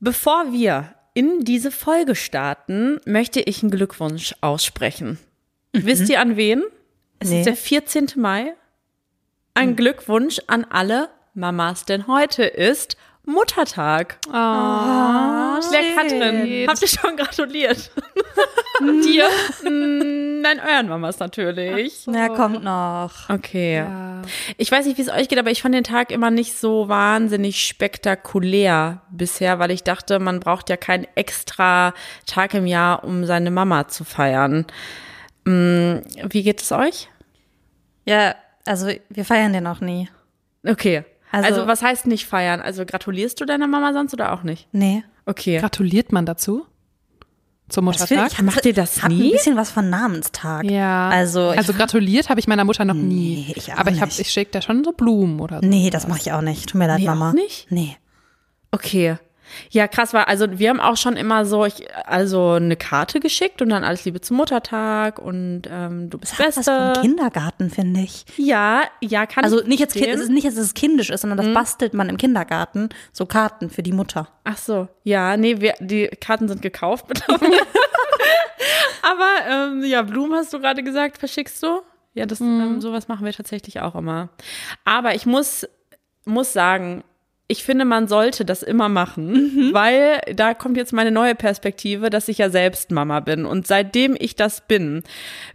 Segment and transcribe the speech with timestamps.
[0.00, 5.18] Bevor wir in diese Folge starten, möchte ich einen Glückwunsch aussprechen.
[5.72, 6.62] Wisst ihr an wen?
[7.18, 7.38] Es Nee.
[7.40, 8.08] ist der 14.
[8.16, 8.54] Mai.
[9.54, 14.18] Ein Glückwunsch an alle Mamas, denn heute ist Muttertag.
[14.28, 17.90] Oh, Wer Katrin, habt ihr schon gratuliert?
[18.80, 19.26] Dir?
[20.42, 22.04] Nein, euren Mamas natürlich.
[22.06, 23.28] Na, kommt noch.
[23.30, 23.84] Okay.
[24.56, 26.88] Ich weiß nicht, wie es euch geht, aber ich fand den Tag immer nicht so
[26.88, 31.94] wahnsinnig spektakulär bisher, weil ich dachte, man braucht ja keinen extra
[32.26, 34.66] Tag im Jahr, um seine Mama zu feiern.
[35.44, 37.08] Mm, Wie geht es euch?
[38.04, 38.34] Ja,
[38.64, 40.08] also wir feiern den auch nie.
[40.66, 41.04] Okay.
[41.32, 42.60] Also, Also- was heißt nicht feiern?
[42.60, 44.68] Also gratulierst du deiner Mama sonst oder auch nicht?
[44.72, 45.04] Nee.
[45.24, 45.58] Okay.
[45.58, 46.66] Gratuliert man dazu?
[47.68, 48.30] Zum Muttertag?
[48.32, 49.26] ich hab- Macht ihr das ich nie?
[49.28, 50.64] ein bisschen was von Namenstag.
[50.70, 51.08] ja.
[51.08, 53.44] Also, ich- also gratuliert habe ich meiner Mutter noch nie.
[53.48, 55.66] Nee, ich auch Aber ich, hab- ich schicke da schon so Blumen oder so.
[55.66, 56.68] Nee, das mache ich auch nicht.
[56.68, 57.32] Tut mir leid, Nee, auch Mama.
[57.32, 57.66] nicht?
[57.70, 57.96] Nee.
[58.70, 59.16] Okay.
[59.70, 63.62] Ja, krass war, also wir haben auch schon immer so, ich, also eine Karte geschickt
[63.62, 66.92] und dann alles Liebe zum Muttertag und ähm, du bist vom Beste.
[67.00, 68.24] Kindergarten, finde ich.
[68.36, 71.38] Ja, ja, kann Also ich nicht jetzt, kind, ist nicht, dass es kindisch ist, sondern
[71.38, 72.88] das bastelt man im Kindergarten.
[73.12, 74.28] So Karten für die Mutter.
[74.44, 77.62] Ach so, ja, nee, wir, die Karten sind gekauft mittlerweile.
[79.02, 81.82] Aber ähm, ja, Blumen hast du gerade gesagt, verschickst du?
[82.14, 84.30] Ja, das, ähm, sowas machen wir tatsächlich auch immer.
[84.84, 85.66] Aber ich muss,
[86.24, 87.04] muss sagen,
[87.48, 92.28] ich finde, man sollte das immer machen, weil da kommt jetzt meine neue Perspektive, dass
[92.28, 93.44] ich ja selbst Mama bin.
[93.44, 95.02] Und seitdem ich das bin,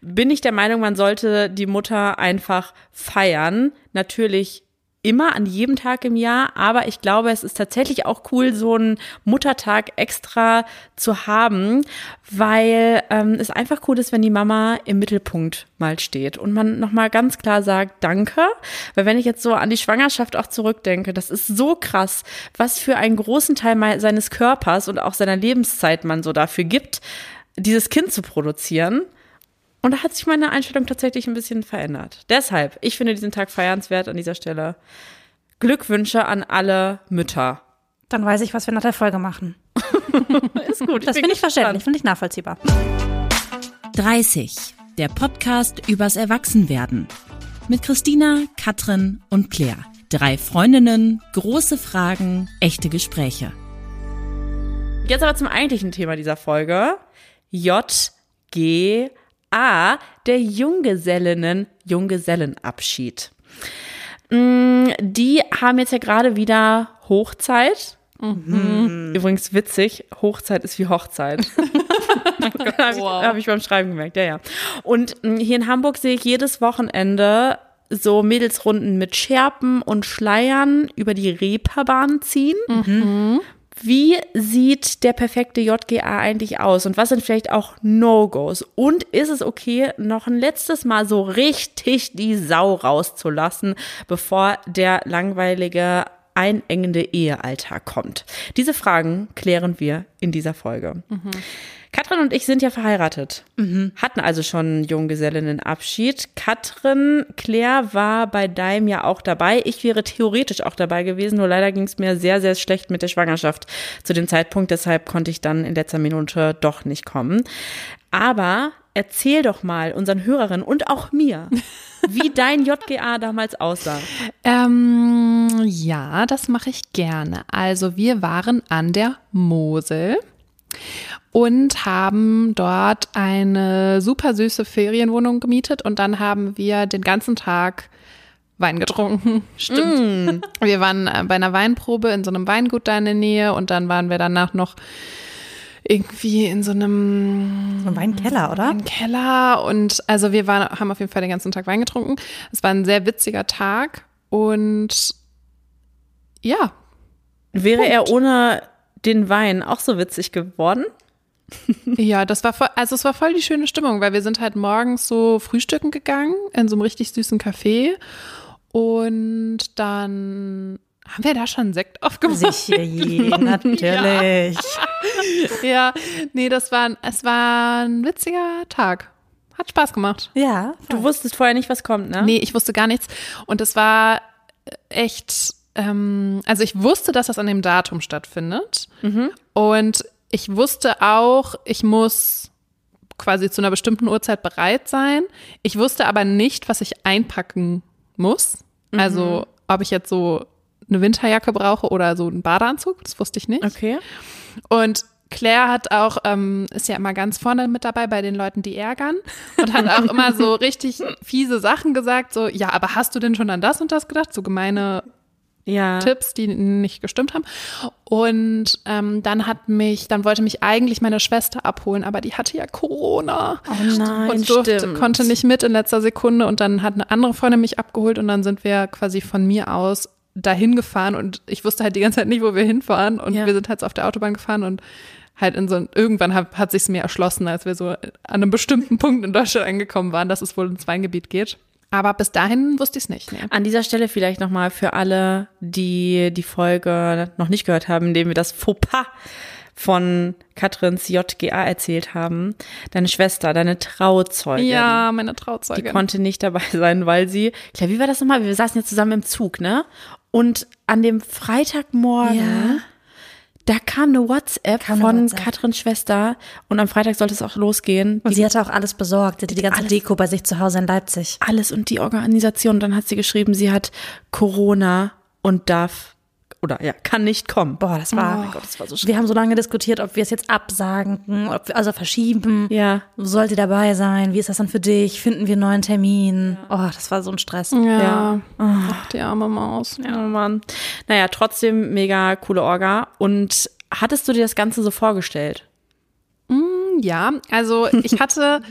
[0.02, 3.73] bin ich der Meinung, man sollte die Mutter einfach feiern.
[3.94, 4.64] Natürlich
[5.04, 8.76] immer an jedem Tag im Jahr, aber ich glaube, es ist tatsächlich auch cool, so
[8.76, 10.64] einen Muttertag extra
[10.96, 11.84] zu haben,
[12.30, 16.80] weil ähm, es einfach cool ist, wenn die Mama im Mittelpunkt mal steht und man
[16.80, 18.42] nochmal ganz klar sagt, danke,
[18.94, 22.24] weil wenn ich jetzt so an die Schwangerschaft auch zurückdenke, das ist so krass,
[22.56, 27.02] was für einen großen Teil seines Körpers und auch seiner Lebenszeit man so dafür gibt,
[27.58, 29.02] dieses Kind zu produzieren.
[29.82, 32.26] Und da hat sich meine Einstellung tatsächlich ein bisschen verändert.
[32.30, 34.75] Deshalb, ich finde diesen Tag feiernswert an dieser Stelle.
[35.59, 37.62] Glückwünsche an alle Mütter.
[38.09, 39.56] Dann weiß ich, was wir nach der Folge machen.
[40.68, 41.08] Ist gut.
[41.08, 42.58] Das finde ich verständlich, finde ich nachvollziehbar.
[43.96, 44.75] 30.
[44.97, 47.08] Der Podcast übers Erwachsenwerden.
[47.68, 49.86] Mit Christina, Katrin und Claire.
[50.09, 53.52] Drei Freundinnen, große Fragen, echte Gespräche.
[55.08, 56.98] Jetzt aber zum eigentlichen Thema dieser Folge.
[59.51, 63.31] JGA, der Junggesellinnen Junggesellenabschied.
[64.29, 67.97] Mm, Die haben jetzt ja gerade wieder Hochzeit.
[69.16, 71.45] Übrigens witzig, Hochzeit ist wie Hochzeit.
[72.78, 74.39] Habe ich, hab ich beim Schreiben gemerkt, ja, ja.
[74.84, 80.89] Und mh, hier in Hamburg sehe ich jedes Wochenende so Mädelsrunden mit Schärpen und Schleiern
[80.95, 82.56] über die Reeperbahn ziehen.
[83.84, 88.62] Wie sieht der perfekte JGA eigentlich aus und was sind vielleicht auch No-Gos?
[88.75, 93.75] Und ist es okay, noch ein letztes Mal so richtig die Sau rauszulassen,
[94.08, 96.06] bevor der langweilige,
[96.36, 98.25] einengende Ehealltag kommt?
[98.58, 101.03] Diese Fragen klären wir in dieser Folge.
[101.92, 106.30] Katrin und ich sind ja verheiratet, hatten also schon einen Junggesellinnenabschied.
[106.36, 109.62] Katrin, Claire war bei deinem ja auch dabei.
[109.66, 113.02] Ich wäre theoretisch auch dabei gewesen, nur leider ging es mir sehr, sehr schlecht mit
[113.02, 113.68] der Schwangerschaft
[114.03, 114.72] zu dem Zeitpunkt.
[114.72, 117.44] Deshalb konnte ich dann in letzter Minute doch nicht kommen.
[118.09, 121.50] Aber erzähl doch mal unseren Hörerinnen und auch mir,
[122.07, 124.00] wie dein JGA damals aussah.
[124.44, 127.44] Ähm, ja, das mache ich gerne.
[127.51, 130.18] Also wir waren an der Mosel
[131.31, 137.90] und haben dort eine super süße Ferienwohnung gemietet und dann haben wir den ganzen Tag
[138.57, 139.44] Wein getrunken.
[139.57, 140.47] Stimmt.
[140.62, 143.72] Wir waren äh, bei einer Weinprobe in so einem Weingut da in der Nähe und
[143.72, 144.75] dann waren wir danach noch
[145.84, 148.72] irgendwie in so einem So ein Weinkeller, oder?
[148.72, 152.16] im Keller und also wir waren, haben auf jeden Fall den ganzen Tag Wein getrunken.
[152.52, 155.16] Es war ein sehr witziger Tag und
[156.42, 156.72] ja,
[157.53, 158.64] Wäre er ohne
[159.06, 160.86] den Wein auch so witzig geworden?
[161.86, 164.56] ja, das war voll, also es war voll die schöne Stimmung, weil wir sind halt
[164.56, 167.92] morgens so frühstücken gegangen in so einem richtig süßen Café
[168.72, 170.80] und dann
[171.12, 172.40] haben wir da schon Sekt aufgemacht.
[172.54, 174.58] Sicher, natürlich.
[175.62, 175.94] Ja,
[176.34, 179.12] nee, das war, es war ein witziger Tag.
[179.58, 180.31] Hat Spaß gemacht.
[180.34, 182.24] Ja, Du wusstest vorher nicht, was kommt, ne?
[182.24, 183.08] Nee, ich wusste gar nichts.
[183.46, 184.22] Und es war
[184.90, 188.88] echt, ähm, also ich wusste, dass das an dem Datum stattfindet.
[189.54, 192.50] Und ich wusste auch, ich muss
[193.18, 195.24] quasi zu einer bestimmten Uhrzeit bereit sein.
[195.62, 197.84] Ich wusste aber nicht, was ich einpacken
[198.18, 198.60] muss.
[198.96, 200.46] Also ob ich jetzt so
[200.92, 203.04] eine Winterjacke brauche oder so einen Badeanzug.
[203.04, 203.64] Das wusste ich nicht.
[203.64, 203.98] Okay.
[204.70, 208.62] Und Claire hat auch, ähm, ist ja immer ganz vorne mit dabei bei den Leuten,
[208.62, 209.16] die ärgern
[209.58, 213.34] und hat auch immer so richtig fiese Sachen gesagt, so, ja, aber hast du denn
[213.34, 214.34] schon an das und das gedacht?
[214.34, 215.04] So gemeine
[215.64, 216.00] Ja.
[216.00, 217.46] Tipps, die nicht gestimmt haben.
[218.04, 222.58] Und ähm, dann hat mich, dann wollte mich eigentlich meine Schwester abholen, aber die hatte
[222.58, 223.62] ja Corona.
[223.70, 227.34] Oh nein, und durfte, konnte nicht mit in letzter Sekunde und dann hat eine andere
[227.34, 231.66] Freundin mich abgeholt und dann sind wir quasi von mir aus dahin gefahren und ich
[231.66, 233.45] wusste halt die ganze Zeit nicht, wo wir hinfahren und Ja.
[233.45, 234.81] wir sind halt so auf der Autobahn gefahren und
[235.39, 238.50] halt in so ein, irgendwann hat, hat sich mir erschlossen, als wir so an einem
[238.51, 241.57] bestimmten Punkt in Deutschland angekommen waren, dass es wohl ins Weingebiet geht.
[241.94, 243.31] Aber bis dahin wusste ich es nicht.
[243.33, 243.39] Nee.
[243.50, 248.28] An dieser Stelle vielleicht nochmal für alle, die die Folge noch nicht gehört haben, indem
[248.30, 249.07] wir das Fauxpas
[249.75, 252.56] von Katrins JGA erzählt haben.
[252.92, 254.68] Deine Schwester, deine Trauzeugin.
[254.68, 255.92] Ja, meine Die Trauzeugin.
[255.92, 258.44] konnte nicht dabei sein, weil sie, klar, wie war das nochmal?
[258.44, 259.83] Wir saßen ja zusammen im Zug, ne?
[260.31, 262.78] Und an dem Freitagmorgen, Ja.
[263.66, 265.39] da kam eine WhatsApp Kam eine von WhatsApp.
[265.44, 266.38] Katrins Schwester
[266.69, 268.22] und am Freitag sollte es auch losgehen.
[268.24, 269.42] Und sie hatte auch alles besorgt.
[269.44, 269.89] Hatte die ganze Alles.
[269.89, 271.38] Deko bei sich zu Hause in Leipzig.
[271.42, 272.80] alles und die Organisation.
[272.80, 273.92] Dann hat sie geschrieben, sie hat
[274.31, 275.12] Corona
[275.42, 276.16] und darf
[276.63, 277.78] oder ja, kann nicht kommen.
[277.78, 278.38] Boah, das war.
[278.38, 279.10] Oh mein Gott, das war so schlimm.
[279.10, 282.68] wir haben so lange diskutiert, ob wir es jetzt absagen, ob wir, also verschieben.
[282.69, 283.02] Ja.
[283.18, 284.34] Sollt ihr dabei sein?
[284.34, 285.22] Wie ist das dann für dich?
[285.22, 286.58] Finden wir einen neuen Termin?
[286.69, 287.72] Oh, das war so ein Stress.
[287.72, 288.40] Ja.
[288.60, 289.98] Ach, die arme Maus.
[290.00, 290.62] Oh Mann.
[291.08, 293.07] Naja, trotzdem mega coole Orga.
[293.18, 295.66] Und hattest du dir das Ganze so vorgestellt?
[297.00, 298.62] Ja, also ich hatte,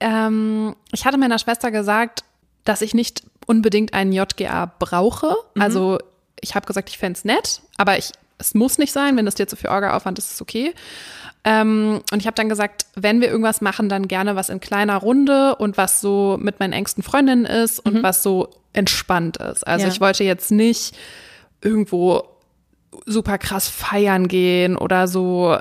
[0.00, 2.24] ähm, ich hatte meiner Schwester gesagt,
[2.64, 5.34] dass ich nicht unbedingt einen JGA brauche.
[5.58, 5.98] Also
[6.40, 9.16] ich habe gesagt, ich fänd's nett, aber ich, es muss nicht sein.
[9.16, 10.74] Wenn das dir zu viel Orga-Aufwand ist, ist es okay.
[11.44, 14.96] Ähm, und ich habe dann gesagt, wenn wir irgendwas machen, dann gerne was in kleiner
[14.96, 19.66] Runde und was so mit meinen engsten Freundinnen ist und was so entspannt ist.
[19.66, 19.92] Also Ja.
[19.92, 20.96] ich wollte jetzt nicht
[21.62, 22.24] irgendwo
[23.06, 25.56] super krass feiern gehen oder so,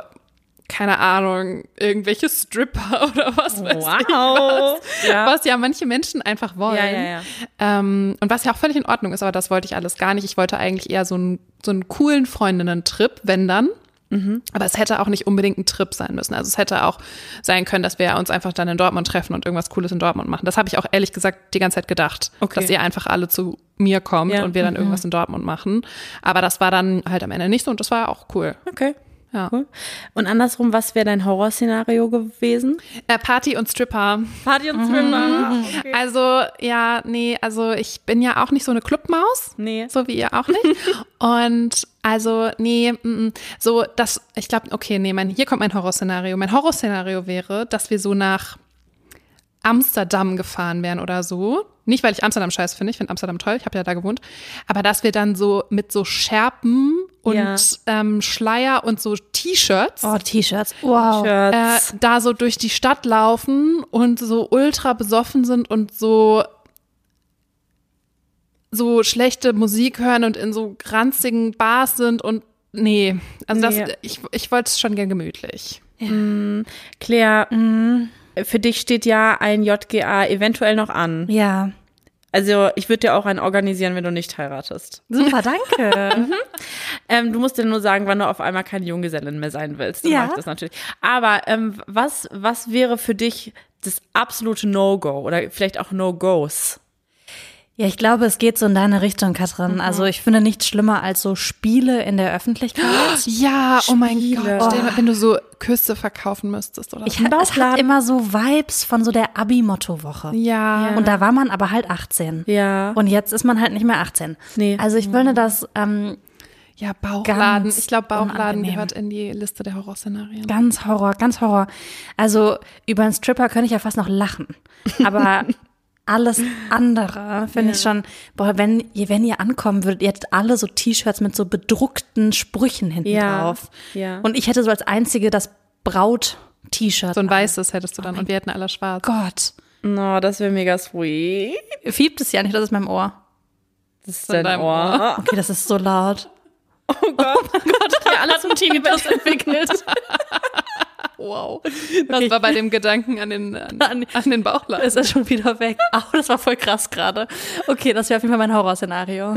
[0.69, 4.79] keine Ahnung, irgendwelche Stripper oder was weiß ich Wow.
[4.79, 5.25] was, Ja.
[5.25, 6.77] was ja manche Menschen einfach wollen.
[6.77, 7.21] Ja, ja, ja.
[7.59, 10.13] Ähm, und was ja auch völlig in Ordnung ist, aber das wollte ich alles gar
[10.13, 10.25] nicht.
[10.25, 13.69] Ich wollte eigentlich eher so einen, so einen coolen Freundinnen-Trip, wenn dann.
[14.09, 14.41] Mhm.
[14.53, 16.33] Aber es hätte auch nicht unbedingt ein Trip sein müssen.
[16.33, 16.97] Also es hätte auch
[17.41, 20.29] sein können, dass wir uns einfach dann in Dortmund treffen und irgendwas Cooles in Dortmund
[20.29, 20.45] machen.
[20.45, 22.61] Das habe ich auch ehrlich gesagt die ganze Zeit gedacht, Okay.
[22.61, 24.39] dass ihr einfach alle zu mir kommt Ja.
[24.39, 24.45] Mhm.
[24.45, 25.85] und wir dann irgendwas in Dortmund machen.
[26.21, 28.55] Aber das war dann halt am Ende nicht so und das war auch cool.
[28.69, 28.95] Okay.
[29.37, 29.49] Ja.
[29.51, 29.67] Cool.
[30.15, 32.77] Und andersrum, was wäre dein Horrorszenario gewesen?
[33.07, 34.19] Äh, Party und Stripper.
[34.43, 35.63] Party und Swimmer.
[35.79, 35.93] Okay.
[35.93, 39.51] Also, ja, nee, also ich bin ja auch nicht so eine Clubmaus.
[39.57, 39.85] Nee.
[39.89, 40.63] So wie ihr auch nicht.
[41.19, 45.73] Und also, nee, mm, mm, so das, ich glaube, okay, nee, mein, hier kommt mein
[45.73, 46.37] Horrorszenario.
[46.37, 48.57] Mein Horrorszenario wäre, dass wir so nach
[49.63, 51.65] Amsterdam gefahren wären oder so.
[51.85, 54.19] Nicht, weil ich Amsterdam scheiße finde, ich finde Amsterdam toll, ich habe ja da gewohnt.
[54.67, 57.55] Aber dass wir dann so mit so Scherpen und Ja.
[57.85, 60.75] ähm, Schleier und so T-Shirts Oh, T-Shirts.
[60.81, 61.25] Wow.
[61.25, 66.43] äh, da so durch die Stadt laufen und so ultra besoffen sind und so
[68.69, 72.43] so schlechte Musik hören und in so ranzigen Bars sind und
[72.73, 73.17] nee,
[73.47, 73.85] also Nee.
[73.85, 75.81] das ich ich wollte es schon gern gemütlich.
[76.99, 77.47] Claire,
[78.43, 81.25] für dich steht ja ein JGA eventuell noch an.
[81.29, 81.71] Ja.
[82.31, 85.01] Also ich würde dir auch einen organisieren, wenn du nicht heiratest.
[85.09, 85.41] Super,
[85.81, 86.27] danke.
[87.09, 90.03] Ähm, du musst dir nur sagen, wann du auf einmal keine Junggesellin mehr sein willst.
[90.05, 90.31] Dann Ja.
[90.35, 90.73] das natürlich.
[91.01, 96.79] Aber ähm, was, was wäre für dich das absolute No-Go oder vielleicht auch No-Gos?
[97.79, 99.79] Ja, ich glaube, es geht so in deine Richtung, Katrin.
[99.81, 102.83] Also ich finde nichts schlimmer als so Spiele in der Öffentlichkeit.
[103.25, 104.57] Ja, oh mein Spiele.
[104.57, 107.25] Gott, mal, wenn du so Küsse verkaufen müsstest oder Ich, so.
[107.41, 110.31] es hat immer so Vibes von so der Abi-Motto-Woche.
[110.35, 110.95] ja.
[110.95, 112.43] Und da war man aber halt 18.
[112.47, 112.91] Ja.
[112.93, 114.37] Und jetzt ist man halt nicht mehr 18.
[114.55, 114.77] Nee.
[114.81, 116.17] Also ich finde das ähm,
[116.77, 117.63] Ja, Bauchladen.
[117.65, 118.73] Ganz Ich glaube, Bauchladen unangenehm.
[118.73, 120.47] gehört in die Liste der Horrorszenarien.
[120.47, 121.67] ganz Horror, ganz Horror.
[122.17, 122.57] Also
[122.87, 124.47] über einen Stripper könnte ich ja fast noch lachen.
[125.03, 125.45] Aber
[126.07, 128.03] alles andere finde ich schon,
[128.35, 132.33] boah, wenn ihr, wenn ihr ankommen würdet, ihr hättet alle so T-Shirts mit so bedruckten
[132.33, 133.69] Sprüchen hinten Ja, drauf.
[133.93, 134.19] ja.
[134.21, 135.49] Und ich hätte so als einzige das
[135.83, 137.13] Braut-T-Shirt.
[137.13, 137.35] So ein an.
[137.35, 139.03] weißes hättest du dann und wir hätten alle schwarz.
[139.03, 139.53] Gott.
[139.83, 141.55] No, das wäre mega sweet.
[141.85, 143.13] Fiebt es ja nicht, das ist mein Ohr.
[144.05, 145.15] Das ist In dein deinem Ohr.
[145.19, 146.29] Okay, das ist so laut.
[146.89, 147.49] Oh Gott.
[148.05, 149.69] Ja, alle zum Tinnitus entwickelt.
[151.17, 151.61] Wow.
[152.07, 154.85] Das war bei dem Gedanken an den, an, an den Bauchladen.
[154.85, 155.77] ist er schon wieder weg.
[155.91, 157.27] Au, das war voll krass gerade.
[157.67, 159.35] Okay, das wäre auf jeden Fall mein Horrorszenario.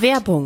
[0.00, 0.44] Werbung.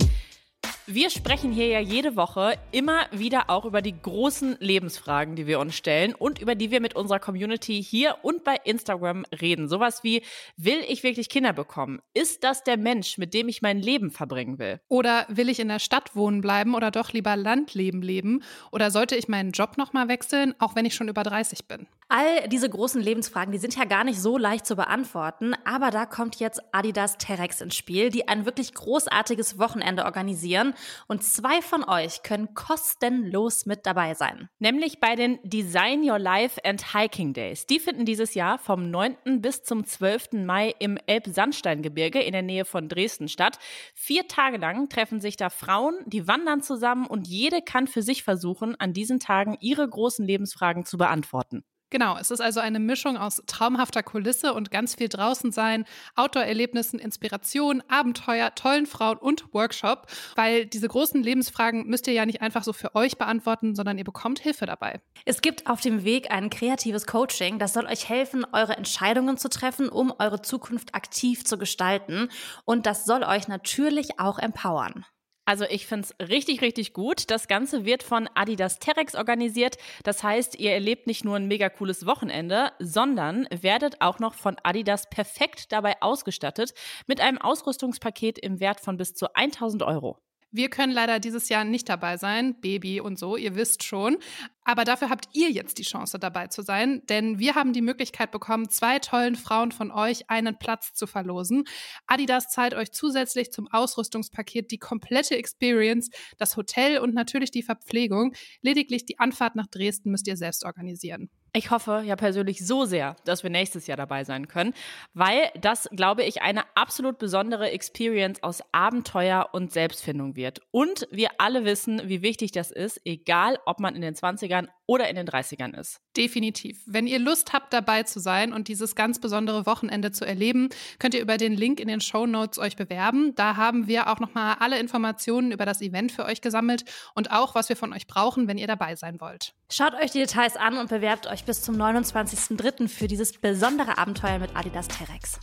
[0.89, 5.59] Wir sprechen hier ja jede Woche immer wieder auch über die großen Lebensfragen, die wir
[5.59, 9.69] uns stellen und über die wir mit unserer Community hier und bei Instagram reden.
[9.69, 10.23] Sowas wie,
[10.57, 12.01] will ich wirklich Kinder bekommen?
[12.15, 14.79] Ist das der Mensch, mit dem ich mein Leben verbringen will?
[14.87, 18.45] Oder will ich in der Stadt wohnen bleiben oder doch lieber Landleben leben?
[18.71, 21.89] Oder sollte ich meinen Job nochmal wechseln, auch wenn ich schon über 30 bin?
[22.09, 26.07] All diese großen Lebensfragen, die sind ja gar nicht so leicht zu beantworten, aber da
[26.07, 30.75] kommt jetzt Adidas Terex ins Spiel, die ein wirklich großartiges Wochenende organisieren
[31.09, 34.49] und zwei von euch können kostenlos mit dabei sein.
[34.61, 37.67] Nämlich bei den Design Your Life and Hiking Days.
[37.67, 39.43] Die finden dieses Jahr vom 9.
[39.43, 40.45] bis zum 12.
[40.45, 43.59] Mai im Elbsandsteingebirge in der Nähe von Dresden statt.
[43.95, 48.23] Vier Tage lang treffen sich da Frauen, die wandern zusammen und jede kann für sich
[48.23, 51.65] versuchen, an diesen Tagen ihre großen Lebensfragen zu beantworten.
[51.91, 55.85] Genau, es ist also eine Mischung aus traumhafter Kulisse und ganz viel draußen sein,
[56.17, 62.43] Outdoor-Erlebnissen, Inspiration, Abenteuer, tollen Frauen und Workshop, weil diese großen Lebensfragen müsst ihr ja nicht
[62.43, 65.01] einfach so für euch beantworten, sondern ihr bekommt Hilfe dabei.
[65.25, 69.49] Es gibt auf dem Weg ein kreatives Coaching, das soll euch helfen, eure Entscheidungen zu
[69.49, 72.31] treffen, um eure Zukunft aktiv zu gestalten
[72.65, 75.05] und das soll euch natürlich auch empowern.
[75.47, 77.31] Also ich finde es richtig, richtig gut.
[77.31, 79.77] Das Ganze wird von Adidas Terex organisiert.
[80.03, 84.57] Das heißt, ihr erlebt nicht nur ein mega cooles Wochenende, sondern werdet auch noch von
[84.65, 86.75] Adidas perfekt dabei ausgestattet
[87.07, 90.19] mit einem Ausrüstungspaket im Wert von bis zu 1000 Euro.
[90.57, 94.17] Wir können leider dieses Jahr nicht dabei sein, Baby und so, ihr wisst schon.
[94.65, 98.31] Aber dafür habt ihr jetzt die Chance dabei zu sein, denn wir haben die Möglichkeit
[98.31, 101.65] bekommen, zwei tollen Frauen von euch einen Platz zu verlosen.
[102.07, 106.09] Adidas zahlt euch zusätzlich zum Ausrüstungspaket die komplette Experience,
[106.39, 108.33] das Hotel und natürlich die Verpflegung.
[108.63, 111.29] Lediglich die Anfahrt nach Dresden müsst ihr selbst organisieren.
[111.57, 114.75] Ich hoffe ja persönlich so sehr, dass wir nächstes Jahr dabei sein können,
[115.15, 120.61] weil das, glaube ich, eine absolut besondere Experience aus Abenteuer und Selbstfindung wird.
[120.71, 125.09] Und wir alle wissen, wie wichtig das ist, egal ob man in den 20ern oder
[125.09, 126.01] in den 30ern ist.
[126.17, 126.83] Definitiv.
[126.87, 131.15] Wenn ihr Lust habt, dabei zu sein und dieses ganz besondere Wochenende zu erleben, könnt
[131.15, 133.35] ihr über den Link in den Show Notes euch bewerben.
[133.35, 136.85] Da haben wir auch nochmal alle Informationen über das Event für euch gesammelt
[137.15, 139.55] und auch, was wir von euch brauchen, wenn ihr dabei sein wollt.
[139.71, 142.89] Schaut euch die Details an und bewerbt euch bis zum 29.03.
[142.89, 145.39] für dieses besondere Abenteuer mit Adidas Terex.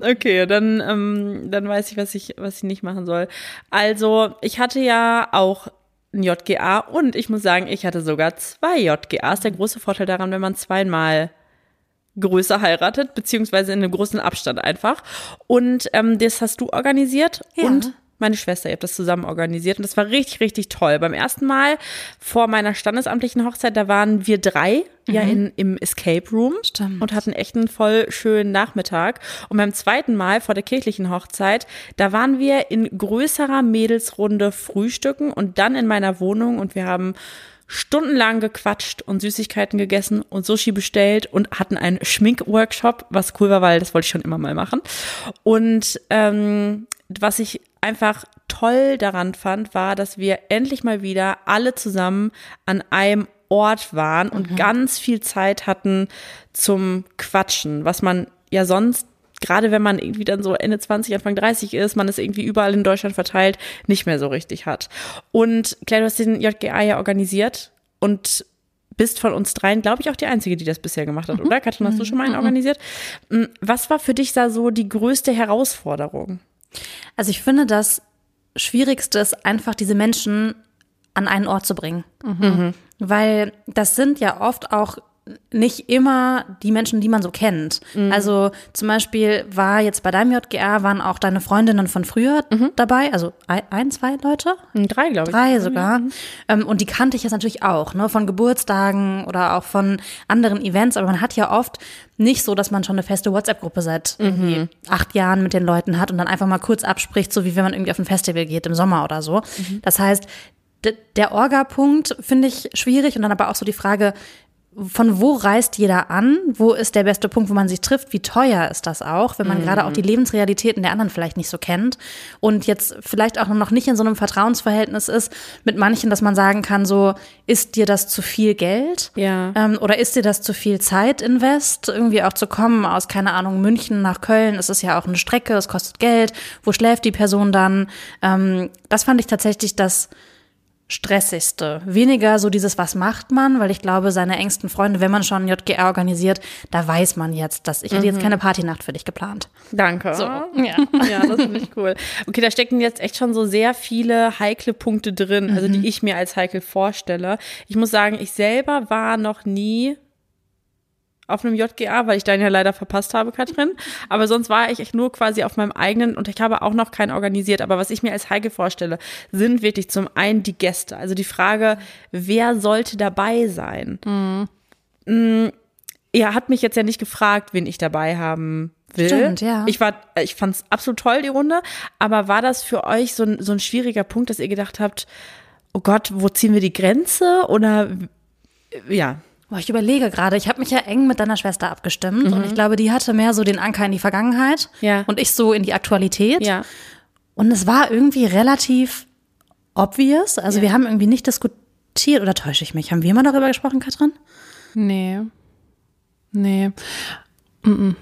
[0.00, 3.28] Okay, dann, ähm, dann weiß ich was, ich, was ich nicht machen soll.
[3.70, 5.68] Also, ich hatte ja auch
[6.14, 9.40] ein JGA und ich muss sagen, ich hatte sogar zwei JGAs.
[9.40, 11.30] Der große Vorteil daran, wenn man zweimal
[12.18, 15.02] größer heiratet, beziehungsweise in einem großen Abstand einfach.
[15.46, 17.64] Und ähm, das hast du organisiert Ja.
[17.64, 20.98] und meine Schwester, ihr habt das zusammen organisiert und das war richtig, richtig toll.
[20.98, 21.78] Beim ersten Mal
[22.18, 27.00] vor meiner standesamtlichen Hochzeit, da waren wir drei ja in, im Escape Room Stimmt.
[27.00, 29.20] und hatten echt einen voll schönen Nachmittag.
[29.48, 35.32] Und beim zweiten Mal vor der kirchlichen Hochzeit, da waren wir in größerer Mädelsrunde frühstücken
[35.32, 37.14] und dann in meiner Wohnung und wir haben
[37.68, 43.60] stundenlang gequatscht und Süßigkeiten gegessen und Sushi bestellt und hatten einen Schminkworkshop, was cool war,
[43.60, 44.80] weil das wollte ich schon immer mal machen.
[45.42, 51.74] Und ähm, was ich einfach toll daran fand, war, dass wir endlich mal wieder alle
[51.74, 52.32] zusammen
[52.66, 56.08] an einem Ort waren und ganz viel Zeit hatten
[56.52, 59.06] zum Quatschen, was man ja sonst
[59.40, 62.74] gerade wenn man irgendwie dann so Ende 20, Anfang 30 ist, man ist irgendwie überall
[62.74, 64.88] in Deutschland verteilt, nicht mehr so richtig hat.
[65.30, 67.70] Und Claire, du hast den JGA ja organisiert
[68.00, 68.44] und
[68.96, 71.60] bist von uns dreien, glaube ich, auch die Einzige, die das bisher gemacht hat, oder?
[71.60, 72.78] Katrin, hast du schon mal einen organisiert?
[73.30, 76.40] Mm, Was war für dich da so die größte Herausforderung?
[77.16, 78.02] Also ich finde, das
[78.56, 80.54] Schwierigste ist einfach, diese Menschen
[81.14, 82.04] an einen Ort zu bringen.
[82.98, 84.98] Weil das sind ja oft auch
[85.52, 87.80] nicht immer die Menschen, die man so kennt.
[88.10, 92.44] Also zum Beispiel war jetzt bei deinem JGR, waren auch deine Freundinnen von früher
[92.76, 94.56] dabei, also ein, zwei Leute?
[94.74, 95.34] Drei, glaube ich.
[95.34, 96.00] Drei sogar.
[96.48, 100.62] Ähm, und die kannte ich jetzt natürlich auch, ne, von Geburtstagen oder auch von anderen
[100.62, 100.96] Events.
[100.96, 101.78] Aber man hat ja oft
[102.16, 106.00] nicht so, dass man schon eine feste WhatsApp-Gruppe seit irgendwie acht Jahren mit den Leuten
[106.00, 108.46] hat und dann einfach mal kurz abspricht, so wie wenn man irgendwie auf ein Festival
[108.46, 109.42] geht im Sommer oder so.
[109.82, 110.26] Das heißt,
[111.16, 114.14] der Orga-Punkt finde ich schwierig und dann aber auch so die Frage,
[114.86, 116.38] von wo reist jeder an?
[116.46, 118.12] Wo ist der beste Punkt, wo man sich trifft?
[118.12, 121.48] Wie teuer ist das auch, wenn man gerade auch die Lebensrealitäten der anderen vielleicht nicht
[121.48, 121.98] so kennt
[122.40, 125.32] und jetzt vielleicht auch noch nicht in so einem Vertrauensverhältnis ist
[125.64, 127.14] mit manchen, dass man sagen kann, so,
[127.46, 129.10] ist dir das zu viel Geld?
[129.16, 129.52] Ja.
[129.56, 131.88] Ähm, oder ist dir das zu viel Zeit invest?
[131.88, 134.54] Irgendwie auch zu kommen aus, keine Ahnung, München nach Köln.
[134.54, 136.32] Es ist ja auch eine Strecke, es kostet Geld.
[136.62, 137.88] Wo schläft die Person dann?
[138.22, 140.08] Ähm, das fand ich tatsächlich das
[140.88, 141.82] stressigste.
[141.84, 145.46] Weniger so dieses, was macht man, weil ich glaube, seine engsten Freunde, wenn man schon
[145.46, 146.40] JGR organisiert,
[146.70, 149.48] da weiß man jetzt, dass ich hätte jetzt keine Partynacht für dich geplant.
[149.70, 150.14] Danke.
[150.14, 150.76] So, ja.
[151.08, 151.94] ja, das finde ich cool.
[152.26, 156.02] Okay, da stecken jetzt echt schon so sehr viele heikle Punkte drin, also die ich
[156.02, 157.38] mir als heikel vorstelle.
[157.66, 159.96] Ich muss sagen, ich selber war noch nie
[161.28, 163.72] auf einem JGA, weil ich deinen ja leider verpasst habe, Katrin.
[164.08, 166.90] Aber sonst war ich echt nur quasi auf meinem eigenen und ich habe auch noch
[166.90, 167.60] keinen organisiert.
[167.60, 168.98] Aber was ich mir als heikel vorstelle,
[169.30, 170.96] sind wirklich zum einen die Gäste.
[170.96, 171.78] Also die Frage,
[172.10, 173.98] wer sollte dabei sein?
[175.06, 175.52] Mhm.
[176.12, 179.08] Er hat mich jetzt ja nicht gefragt, wen ich dabei haben will.
[179.08, 179.64] Stimmt, ja.
[179.66, 181.60] Ich war, ich fand es absolut toll, die Runde.
[181.98, 185.06] Aber war das für euch so ein, so ein schwieriger Punkt, dass ihr gedacht habt,
[185.74, 187.44] oh Gott, wo ziehen wir die Grenze?
[187.48, 187.90] Oder
[188.88, 192.44] ja, Boah, ich überlege gerade, ich habe mich ja eng mit deiner Schwester abgestimmt und
[192.44, 195.04] ich glaube, die hatte mehr so den Anker in die Vergangenheit Ja.
[195.06, 196.44] und ich so in die Aktualität.
[196.46, 196.62] ja.
[197.34, 199.06] Und es war irgendwie relativ
[199.74, 200.38] obvious.
[200.38, 202.90] Also wir haben irgendwie nicht diskutiert, oder täusche ich mich?
[202.90, 204.12] Haben wir mal darüber gesprochen, Katrin?
[204.74, 205.20] Nee.
[206.32, 206.72] Nee.
[207.62, 207.94] Mm-mm.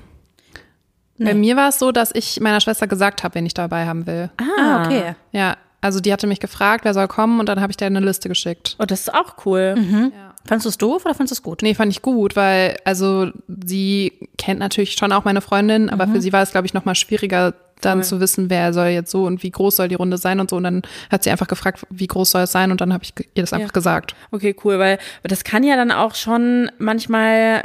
[1.19, 4.07] Bei mir war es so, dass ich meiner Schwester gesagt habe, wen ich dabei haben
[4.07, 4.31] will.
[4.39, 5.15] Ah, okay.
[5.33, 8.01] Ja, also die hatte mich gefragt, wer soll kommen und dann habe ich dir eine
[8.01, 8.77] Liste geschickt.
[8.79, 10.13] Oh, das ist auch cool.
[10.47, 11.63] Fandest du es doof oder fandest du es gut?
[11.63, 13.31] Nee, fand ich gut, weil also
[13.67, 16.85] sie kennt natürlich schon auch meine Freundin, aber für sie war es, glaube ich, noch
[16.85, 20.17] mal schwieriger, dann zu wissen, wer soll jetzt so und wie groß soll die Runde
[20.17, 20.57] sein und so.
[20.57, 23.13] Und dann hat sie einfach gefragt, wie groß soll es sein und dann habe ich
[23.35, 23.73] ihr das einfach Ja.
[23.73, 24.15] gesagt.
[24.31, 27.63] Okay, cool, weil das kann ja dann auch schon manchmal,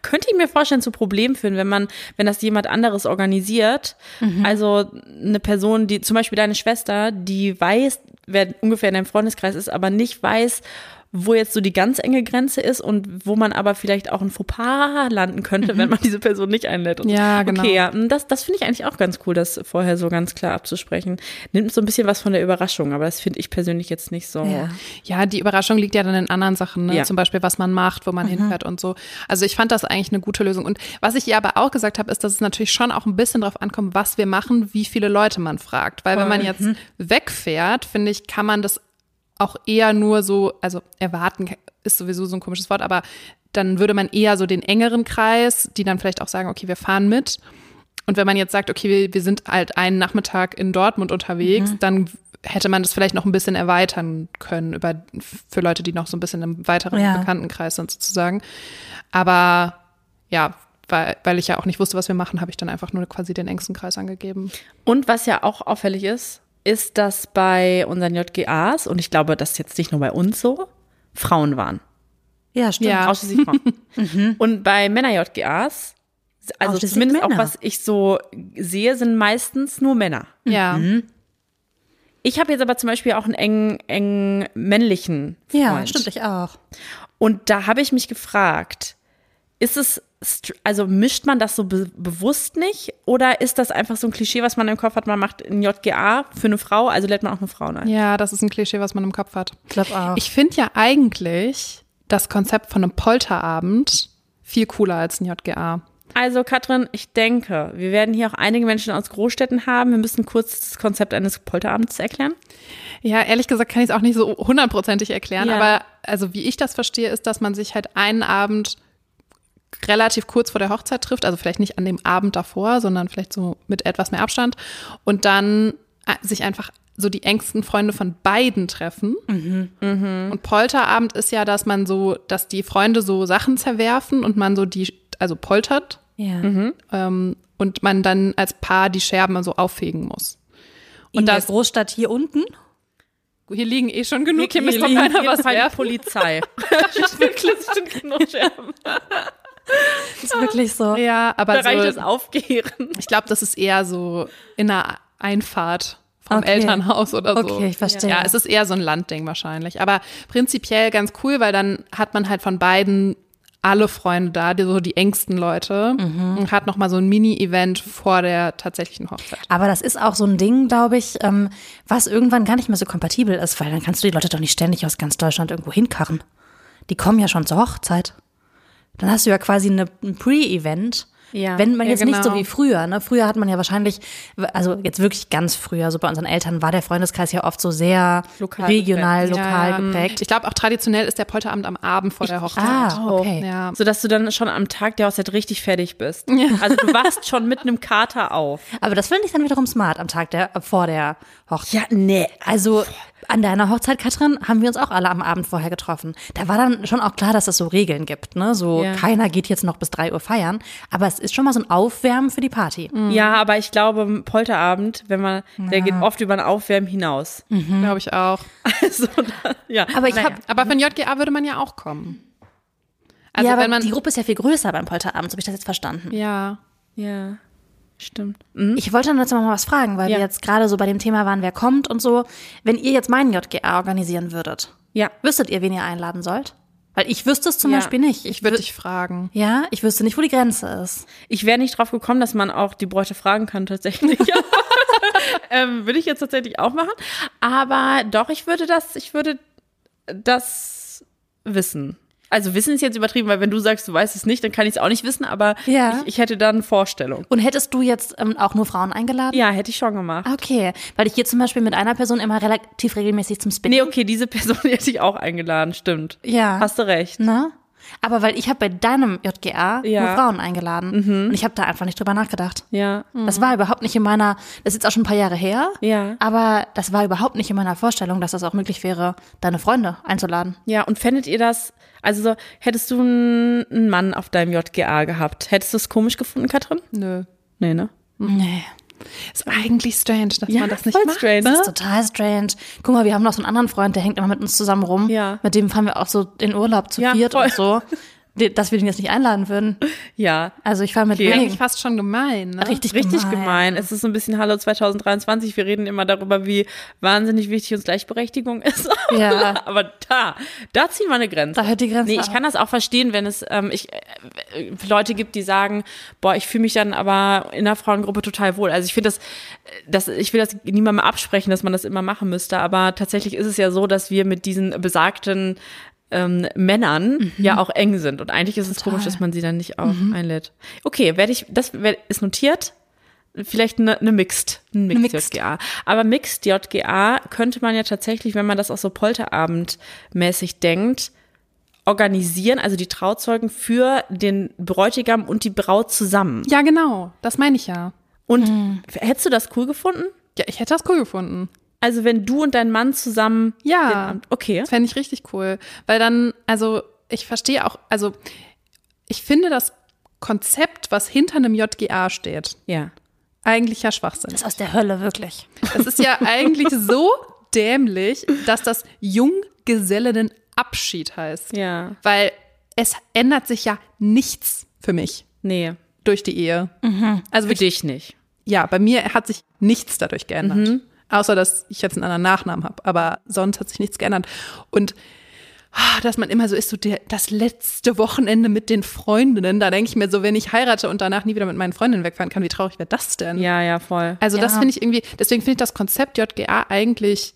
[0.00, 3.96] könnte ich mir vorstellen, zu Problemen führen, wenn man, wenn das jemand anderes organisiert.
[4.44, 4.90] Also
[5.22, 9.70] eine Person, die, zum Beispiel deine Schwester, die weiß, wer ungefähr in deinem Freundeskreis ist,
[9.70, 10.62] aber nicht weiß,
[11.10, 14.30] wo jetzt so die ganz enge Grenze ist und wo man aber vielleicht auch ein
[14.30, 17.00] Fauxpas landen könnte, wenn man diese Person nicht einlädt.
[17.00, 17.08] Und.
[17.08, 17.62] Ja, genau.
[17.62, 20.52] Okay, ja, das, das finde ich eigentlich auch ganz cool, das vorher so ganz klar
[20.52, 21.16] abzusprechen.
[21.52, 24.28] Nimmt so ein bisschen was von der Überraschung, aber das finde ich persönlich jetzt nicht
[24.28, 24.44] so.
[24.44, 24.68] Ja.
[25.04, 26.96] Ja, die Überraschung liegt ja dann in anderen Sachen, ne?
[26.96, 27.04] Ja.
[27.04, 28.94] zum Beispiel, was man macht, wo man hinfährt und so.
[29.28, 30.66] Also ich fand das eigentlich eine gute Lösung.
[30.66, 33.16] Und was ich ihr aber auch gesagt habe, ist, dass es natürlich schon auch ein
[33.16, 36.04] bisschen drauf ankommt, was wir machen, wie viele Leute man fragt.
[36.04, 36.62] Weil wenn man jetzt
[36.98, 38.80] wegfährt, finde ich, kann man das
[39.38, 41.50] auch eher nur so, also erwarten
[41.84, 43.02] ist sowieso so ein komisches Wort, aber
[43.52, 46.76] dann würde man eher so den engeren Kreis, die dann vielleicht auch sagen, okay, wir
[46.76, 47.38] fahren mit.
[48.06, 51.72] Und wenn man jetzt sagt, okay, wir, wir sind halt einen Nachmittag in Dortmund unterwegs,
[51.80, 52.10] dann
[52.44, 55.02] hätte man das vielleicht noch ein bisschen erweitern können über
[55.48, 57.18] für Leute, die noch so ein bisschen im weiteren Ja.
[57.18, 58.42] Bekanntenkreis sind sozusagen.
[59.10, 59.74] Aber
[60.30, 60.54] ja,
[60.88, 63.06] weil, weil ich ja auch nicht wusste, was wir machen, habe ich dann einfach nur
[63.06, 64.50] quasi den engsten Kreis angegeben.
[64.84, 69.52] Und was ja auch auffällig ist, ist, dass bei unseren JGAs, und ich glaube, das
[69.52, 70.68] ist jetzt nicht nur bei uns so,
[71.14, 71.80] Frauen waren.
[72.52, 72.90] Ja, stimmt.
[72.90, 73.08] Ja.
[73.08, 74.36] Ausschließlich Frauen.
[74.38, 75.94] Und bei Männer-JGAs,
[76.58, 77.42] also zumindest auch Männer.
[77.42, 78.18] was ich so
[78.56, 80.26] sehe, sind meistens nur Männer.
[80.44, 80.78] Ja.
[82.22, 85.62] Ich habe jetzt aber zum Beispiel auch einen engen, engen männlichen Freund.
[85.64, 86.58] Ja, stimmt, ich auch.
[87.18, 88.96] Und da habe ich mich gefragt,
[89.60, 90.02] ist es,
[90.64, 94.42] also mischt man das so be bewusst nicht oder ist das einfach so ein Klischee,
[94.42, 97.32] was man im Kopf hat, man macht ein JGA für eine Frau, also lädt man
[97.32, 97.88] auch eine Frau ein?
[97.88, 99.52] Ja, das ist ein Klischee, was man im Kopf hat.
[99.64, 100.16] Ich glaube auch.
[100.16, 104.10] Ich finde ja eigentlich das Konzept von einem Polterabend
[104.42, 105.82] viel cooler als ein JGA.
[106.14, 109.90] Also Katrin, ich denke, wir werden hier auch einige Menschen aus Großstädten haben.
[109.90, 112.32] Wir müssen kurz das Konzept eines Polterabends erklären.
[113.02, 115.56] Ja, ehrlich gesagt kann ich es auch nicht so hundertprozentig erklären, Ja.
[115.56, 118.76] aber also wie ich das verstehe, ist, dass man sich halt einen Abend
[119.86, 123.32] relativ kurz vor der Hochzeit trifft, also vielleicht nicht an dem Abend davor, sondern vielleicht
[123.32, 124.56] so mit etwas mehr Abstand
[125.04, 125.74] und dann
[126.06, 129.14] äh, sich einfach so die engsten Freunde von beiden treffen.
[130.32, 134.56] Und Polterabend ist ja, dass man so, dass die Freunde so Sachen zerwerfen und man
[134.56, 136.40] so die, also poltert ja.
[136.90, 140.38] ähm, und man dann als Paar die Scherben so auffegen muss.
[141.12, 142.44] In Und der das, Großstadt hier unten?
[143.50, 145.76] hier liegen eh schon genug, hier müsste doch liegen keiner was die werfen.
[145.76, 146.40] Polizei.
[147.00, 148.74] Das sind genug Scherben.
[150.22, 150.96] Ist wirklich so.
[150.96, 152.90] Ja, aber das so, Aufgehren.
[152.98, 156.52] ich glaube, das ist eher so in einer Einfahrt vom Okay.
[156.52, 157.54] Elternhaus oder so.
[157.54, 158.10] Okay, ich verstehe.
[158.10, 159.80] Ja, es ist eher so ein Landding wahrscheinlich.
[159.80, 163.16] Aber prinzipiell ganz cool, weil dann hat man halt von beiden
[163.60, 168.22] alle Freunde da, die, so die engsten Leute und hat nochmal so ein Mini-Event vor
[168.22, 169.40] der tatsächlichen Hochzeit.
[169.48, 171.50] Aber das ist auch so ein Ding, glaube ich, ähm,
[171.86, 174.38] was irgendwann gar nicht mehr so kompatibel ist, weil dann kannst du die Leute doch
[174.38, 176.22] nicht ständig aus ganz Deutschland irgendwo hinkarren.
[176.88, 178.14] Die kommen ja schon zur Hochzeit.
[178.98, 181.06] Dann hast du ja quasi eine, ein Pre-Event.
[181.30, 181.58] Ja.
[181.58, 182.40] Wenn man Ja, jetzt nicht so genau.
[182.40, 183.02] wie früher, ne?
[183.02, 184.00] Früher hat man ja wahrscheinlich,
[184.54, 187.70] also jetzt wirklich ganz früher, so bei unseren Eltern war der Freundeskreis ja oft so
[187.70, 189.44] sehr Lokal regional, geprägt.
[189.44, 190.20] lokal Ja, geprägt.
[190.22, 192.64] Ich glaube auch traditionell ist der Polterabend am Abend vor der Hochzeit.
[192.64, 193.42] Ah, okay.
[193.44, 193.72] Ja.
[193.76, 196.30] Sodass du dann schon am Tag der Hochzeit richtig fertig bist.
[196.62, 198.62] Also du wachst schon mit einem Kater auf.
[198.80, 201.18] Aber das finde ich dann wiederum smart am Tag der, vor der
[201.50, 201.74] Hochzeit.
[201.74, 202.26] Ja, nee.
[202.42, 202.84] Also
[203.26, 206.14] An deiner Hochzeit, Katrin, haben wir uns auch alle am Abend vorher getroffen.
[206.34, 208.54] Da war dann schon auch klar, dass es so Regeln gibt, ne?
[208.54, 208.94] So, Ja.
[208.94, 210.60] keiner geht jetzt noch bis drei Uhr feiern.
[210.90, 212.90] Aber es ist schon mal so ein Aufwärmen für die Party.
[213.10, 217.44] Ja, aber ich glaube, Polterabend, wenn man, der geht oft über ein Aufwärmen hinaus.
[217.48, 218.40] Glaube ich auch.
[218.82, 219.08] Also,
[219.66, 219.86] ja.
[219.96, 222.22] Aber ich habe Aber für ein JGA würde man ja auch kommen.
[223.32, 223.82] Also ja, aber wenn man.
[223.82, 226.14] die Gruppe ist ja viel größer beim Polterabend, so habe ich das jetzt verstanden.
[226.14, 226.58] ja.
[226.94, 227.36] Ja,
[227.98, 228.38] stimmt.
[228.76, 230.16] Ich wollte dann jetzt mal was fragen, weil Ja.
[230.16, 232.24] wir jetzt gerade so bei dem Thema waren, wer kommt und so.
[232.64, 235.10] Wenn ihr jetzt meinen JGA organisieren würdet, Ja.
[235.22, 236.54] wüsstet ihr, wen ihr einladen sollt?
[236.94, 237.78] Weil ich wüsste es zum Ja.
[237.78, 238.24] Beispiel nicht.
[238.24, 239.30] Ich würde wü- dich fragen.
[239.32, 241.06] Ja, ich wüsste nicht, wo die Grenze ist.
[241.28, 244.18] Ich wäre nicht drauf gekommen, dass man auch die Bräute fragen kann, tatsächlich.
[245.50, 246.90] ähm, würde ich jetzt tatsächlich auch machen.
[247.40, 249.38] Aber doch, ich würde das, ich würde
[250.06, 251.04] das
[251.44, 251.96] wissen.
[252.30, 254.66] Also wissen ist jetzt übertrieben, weil wenn du sagst, du weißt es nicht, dann kann
[254.66, 256.00] ich es auch nicht wissen, aber Ja.
[256.02, 257.24] ich, ich hätte dann Vorstellung.
[257.28, 259.36] Und hättest du jetzt ähm, auch nur Frauen eingeladen?
[259.38, 260.26] Ja, hätte ich schon gemacht.
[260.32, 263.80] Okay, weil ich gehe zum Beispiel mit einer Person immer relativ regelmäßig zum Spinning.
[263.80, 266.18] Nee, okay, diese Person hätte ich auch eingeladen, stimmt.
[266.24, 266.58] Ja.
[266.60, 267.20] Hast du recht.
[267.20, 267.50] Ne?
[268.00, 270.00] Aber weil ich habe bei deinem JGA Ja.
[270.02, 271.26] nur Frauen eingeladen.
[271.28, 272.64] Und ich habe da einfach nicht drüber nachgedacht.
[272.70, 273.04] Ja.
[273.26, 275.68] Das war überhaupt nicht in meiner, das ist jetzt auch schon ein paar Jahre her.
[275.80, 276.16] Ja.
[276.18, 279.96] Aber das war überhaupt nicht in meiner Vorstellung, dass das auch möglich wäre, deine Freunde
[280.04, 280.56] einzuladen.
[280.66, 281.72] Ja, und fändet ihr das,
[282.02, 286.16] also so, hättest du einen einen Mann auf deinem JGA gehabt, hättest du es komisch
[286.16, 286.80] gefunden, Katrin?
[286.92, 287.24] Nö.
[287.58, 287.88] Nee, ne?
[288.18, 288.64] Nee.
[289.32, 291.16] Ist eigentlich strange, dass man das nicht voll macht.
[291.18, 291.42] strange.
[291.42, 292.48] Das ist total strange.
[292.82, 294.82] Guck mal, wir haben noch so einen anderen Freund, der hängt immer mit uns zusammen
[294.82, 295.08] rum.
[295.08, 295.38] Ja.
[295.42, 297.44] Mit dem fahren wir auch so in Urlaub zu Ja, viert voll.
[297.44, 297.80] und so.
[298.54, 299.76] Dass wir den jetzt nicht einladen würden.
[300.16, 300.50] Ja.
[300.64, 301.32] Also ich fahre mit Okay.
[301.32, 302.66] Eigentlich fast schon gemein, ne?
[302.66, 303.30] Richtig, Richtig gemein.
[303.30, 303.76] gemein.
[303.76, 305.56] Es ist so ein bisschen Hallo 2023.
[305.56, 306.66] Wir reden immer darüber, wie
[307.00, 308.88] wahnsinnig wichtig uns Gleichberechtigung ist.
[309.16, 309.62] Ja.
[309.64, 310.36] Aber da,
[310.74, 311.60] da ziehen wir eine Grenze.
[311.60, 314.70] Da hört die Grenze Nee, ich kann das auch verstehen, wenn es ähm, ich, äh,
[314.86, 315.82] Leute gibt, die sagen,
[316.20, 318.70] boah, ich fühle mich dann aber in der Frauengruppe total wohl.
[318.70, 319.20] Also ich finde das,
[319.86, 322.58] das, ich will das niemandem absprechen, dass man das immer machen müsste.
[322.58, 325.56] Aber tatsächlich ist es ja so, dass wir mit diesen besagten
[326.10, 328.20] ähm, Männern ja auch eng sind.
[328.20, 330.52] Und eigentlich ist es komisch, dass man sie dann nicht auch einlädt.
[330.84, 332.74] Okay, werde ich, das werd, ist notiert.
[333.34, 335.34] Vielleicht eine, eine Mixed, ein Mixed, Mixed.
[335.34, 335.58] JGA.
[335.84, 341.12] Aber Mixed JGA könnte man ja tatsächlich, wenn man das auch so Polterabendmäßig denkt,
[341.84, 346.42] organisieren, also die Trauzeugen für den Bräutigam und die Braut zusammen.
[346.46, 347.12] Ja, genau.
[347.22, 347.92] Das meine ich ja.
[348.26, 350.04] Und hättest du das cool gefunden?
[350.38, 351.48] Ja, ich hätte das cool gefunden.
[351.80, 353.90] Also wenn du und dein Mann zusammen den Ja.
[354.08, 354.60] Abend, okay.
[354.60, 355.58] Das fände ich richtig cool.
[355.86, 358.12] Weil dann, also ich verstehe auch, also
[359.08, 359.72] ich finde das
[360.20, 362.90] Konzept, was hinter einem JGA steht, Ja.
[363.44, 364.30] eigentlich ja Schwachsinn.
[364.32, 365.48] Das ist aus der Hölle, wirklich.
[365.78, 367.08] Es ist ja eigentlich so
[367.54, 371.56] dämlich, dass das Junggesellenabschied heißt.
[371.56, 371.92] Ja.
[372.02, 372.32] Weil
[372.76, 375.72] es ändert sich ja nichts für mich Nee.
[376.04, 376.68] durch die Ehe.
[377.30, 378.16] Also Für wirklich, dich nicht.
[378.44, 380.80] ja, bei mir hat sich nichts dadurch geändert.
[381.10, 382.84] Außer, dass ich jetzt einen anderen Nachnamen habe.
[382.84, 384.26] Aber sonst hat sich nichts geändert.
[384.70, 384.94] Und
[385.72, 389.70] ah, dass man immer so ist, so der, das letzte Wochenende mit den Freundinnen, da
[389.70, 392.30] denke ich mir so, wenn ich heirate und danach nie wieder mit meinen Freundinnen wegfahren
[392.30, 393.38] kann, wie traurig wäre das denn?
[393.38, 394.16] Ja, ja, voll.
[394.20, 394.58] Also das Ja.
[394.58, 397.34] finde ich irgendwie, deswegen finde ich das Konzept JGA eigentlich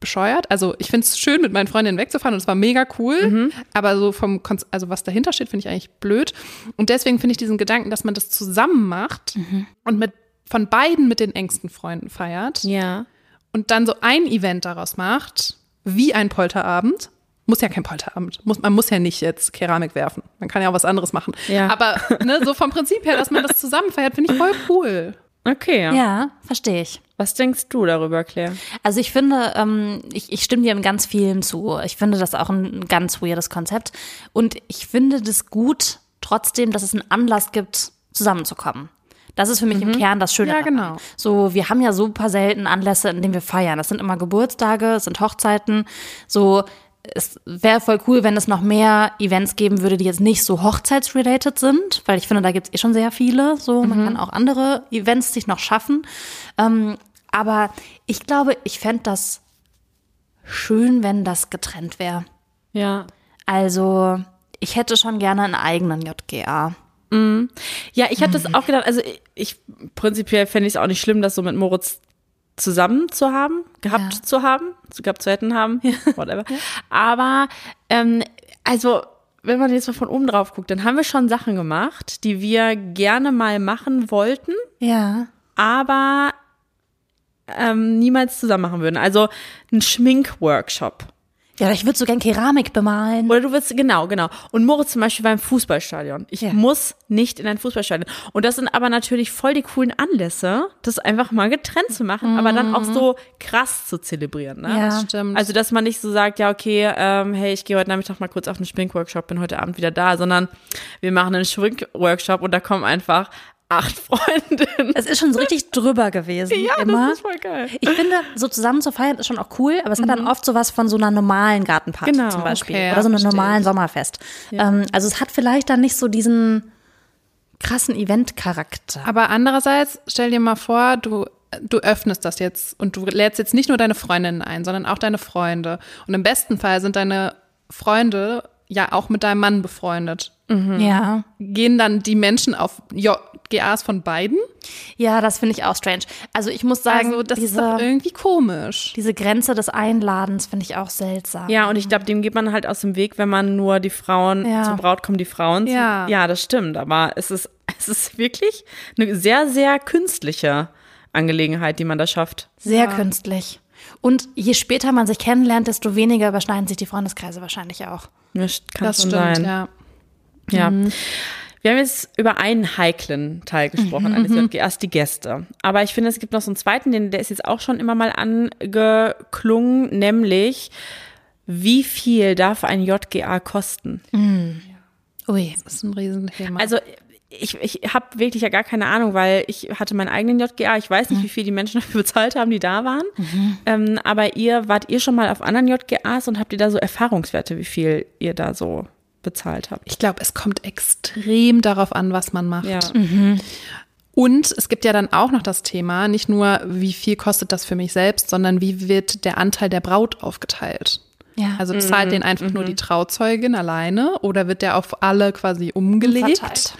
[0.00, 0.50] bescheuert.
[0.50, 3.50] Also ich finde es schön, mit meinen Freundinnen wegzufahren und es war mega cool.
[3.72, 6.32] Aber so vom, Konz also was dahinter steht, finde ich eigentlich blöd.
[6.76, 9.36] Und deswegen finde ich diesen Gedanken, dass man das zusammen macht
[9.84, 10.12] und mit
[10.48, 13.06] von beiden mit den engsten Freunden feiert Ja.
[13.52, 17.10] und dann so ein Event daraus macht, wie ein Polterabend.
[17.46, 18.44] Muss ja kein Polterabend.
[18.46, 20.22] Muss, man muss ja nicht jetzt Keramik werfen.
[20.38, 21.34] Man kann ja auch was anderes machen.
[21.48, 21.68] Ja.
[21.68, 25.14] Aber ne, so vom Prinzip her, dass man das zusammen feiert, finde ich voll cool.
[25.46, 25.92] Okay, ja.
[25.92, 27.02] Ja, verstehe ich.
[27.18, 28.56] Was denkst du darüber, Claire?
[28.82, 31.78] Also ich finde, ähm, ich, ich stimme dir in ganz vielen zu.
[31.84, 33.92] Ich finde das auch ein ganz weirdes Konzept.
[34.32, 38.88] Und ich finde das gut, trotzdem, dass es einen Anlass gibt, zusammenzukommen.
[39.34, 40.52] Das ist für mich im Kern das Schöne.
[40.52, 40.74] Ja, daran.
[40.74, 40.96] genau.
[41.16, 43.78] So, wir haben ja super selten Anlässe, in denen wir feiern.
[43.78, 45.86] Das sind immer Geburtstage, es sind Hochzeiten.
[46.28, 46.64] So,
[47.02, 50.62] es wäre voll cool, wenn es noch mehr Events geben würde, die jetzt nicht so
[50.62, 53.56] hochzeitsrelated sind, weil ich finde, da gibt es eh schon sehr viele.
[53.58, 56.06] So, man kann auch andere Events sich noch schaffen.
[56.56, 56.96] Ähm,
[57.30, 57.70] aber
[58.06, 59.42] ich glaube, ich fände das
[60.44, 62.24] schön, wenn das getrennt wäre.
[62.72, 63.06] Ja.
[63.44, 64.20] Also,
[64.60, 66.74] ich hätte schon gerne einen eigenen JGA.
[67.92, 69.56] Ja, ich hatte das auch gedacht, also ich, ich
[69.94, 72.00] prinzipiell fände ich es auch nicht schlimm, das so mit Moritz
[72.56, 74.22] zusammen zu haben, gehabt Ja.
[74.22, 75.80] zu haben, gehabt zu hätten haben,
[76.16, 76.44] whatever.
[76.90, 77.48] Aber
[77.90, 78.22] ähm,
[78.64, 79.02] also
[79.42, 82.40] wenn man jetzt mal von oben drauf guckt, dann haben wir schon Sachen gemacht, die
[82.40, 85.26] wir gerne mal machen wollten, Ja.
[85.54, 86.30] aber
[87.48, 88.96] ähm, niemals zusammen machen würden.
[88.96, 89.28] Also
[89.72, 91.04] ein Schminkworkshop.
[91.60, 93.30] Ja, ich würde so gern Keramik bemalen.
[93.30, 94.28] Oder du willst, genau, genau.
[94.50, 96.26] Und Moritz zum Beispiel beim Fußballstadion.
[96.30, 96.52] Ich Ja.
[96.52, 98.10] muss nicht in ein Fußballstadion.
[98.32, 102.38] Und das sind aber natürlich voll die coolen Anlässe, das einfach mal getrennt zu machen,
[102.38, 104.62] aber dann auch so krass zu zelebrieren.
[104.62, 104.68] Ne?
[104.68, 105.00] Ja.
[105.00, 105.36] Stimmt.
[105.38, 108.28] Also, dass man nicht so sagt, ja, okay, ähm, hey, ich gehe heute Nachmittag mal
[108.28, 110.48] kurz auf einen Schminkworkshop, bin heute Abend wieder da, sondern
[111.00, 113.30] wir machen einen Schminkworkshop und da kommen einfach
[113.78, 114.92] acht Freundinnen.
[114.94, 116.58] Es ist schon so richtig drüber gewesen.
[116.58, 117.08] Ja, immer.
[117.08, 117.68] das ist voll geil.
[117.80, 120.44] Ich finde, so zusammen zu feiern ist schon auch cool, aber es hat dann oft
[120.44, 122.76] sowas von so einer normalen Gartenparty Genau, zum Beispiel.
[122.76, 123.64] okay, ja, oder so einem verstehe normalen.
[123.64, 124.18] Sommerfest.
[124.52, 126.72] Ähm, also es hat vielleicht dann nicht so diesen
[127.60, 129.00] krassen Event-Charakter.
[129.06, 131.24] Aber andererseits, stell dir mal vor, du,
[131.62, 134.98] du öffnest das jetzt und du lädst jetzt nicht nur deine Freundinnen ein, sondern auch
[134.98, 135.78] deine Freunde.
[136.06, 137.34] Und im besten Fall sind deine
[137.70, 140.32] Freunde ja auch mit deinem Mann befreundet.
[140.48, 141.24] Ja.
[141.40, 144.36] Gehen dann die Menschen auf JGAs von beiden?
[144.96, 146.02] Ja, das finde ich auch strange.
[146.34, 148.92] Also ich muss sagen, Also, das ist diese, doch irgendwie komisch.
[148.94, 151.48] diese Grenze des Einladens finde ich auch seltsam.
[151.48, 153.88] Ja, und ich glaube, dem geht man halt aus dem Weg, wenn man nur die
[153.90, 154.64] Frauen Ja.
[154.64, 155.66] zur Braut kommen, die Frauen.
[155.66, 156.06] zu- Ja.
[156.08, 156.76] ja, das stimmt.
[156.76, 158.64] Aber es ist, es ist wirklich
[158.98, 160.68] eine sehr, sehr künstliche
[161.14, 162.50] Angelegenheit, die man da schafft.
[162.58, 163.60] Sehr künstlich.
[164.00, 168.08] Und je später man sich kennenlernt, desto weniger überschneiden sich die Freundeskreise wahrscheinlich auch.
[168.34, 169.44] Ja, kann Das stimmt, sein.
[169.44, 169.68] ja.
[170.50, 170.70] Ja.
[170.70, 175.46] Wir haben jetzt über einen heiklen Teil gesprochen, eines JGAs, die Gäste.
[175.62, 177.80] Aber ich finde, es gibt noch so einen zweiten, den, der ist jetzt auch schon
[177.80, 180.70] immer mal angeklungen, nämlich
[181.46, 184.02] wie viel darf ein JGA kosten?
[185.26, 185.54] Ui.
[185.64, 186.60] Das ist ein Riesenthema.
[186.60, 186.76] Also
[187.30, 190.76] ich, ich habe wirklich ja gar keine Ahnung, weil ich hatte meinen eigenen JGA.
[190.76, 193.04] Ich weiß nicht, wie viel die Menschen dafür bezahlt haben, die da waren.
[193.66, 196.78] Ähm, aber ihr, wart ihr schon mal auf anderen JGAs und habt ihr da so
[196.78, 198.86] Erfahrungswerte, wie viel ihr da so
[199.24, 199.82] bezahlt habt?
[199.86, 202.66] ich glaube, es kommt extrem darauf an, was man macht.
[202.66, 202.78] Ja.
[204.12, 207.64] Und es gibt ja dann auch noch das Thema, nicht nur, wie viel kostet das
[207.64, 211.00] für mich selbst, sondern wie wird der Anteil der Braut aufgeteilt.
[211.36, 211.56] Ja.
[211.58, 216.38] Also zahlt den einfach nur die Trauzeugin alleine oder wird der auf alle quasi umgelegt?
[216.38, 216.74] Verteilt.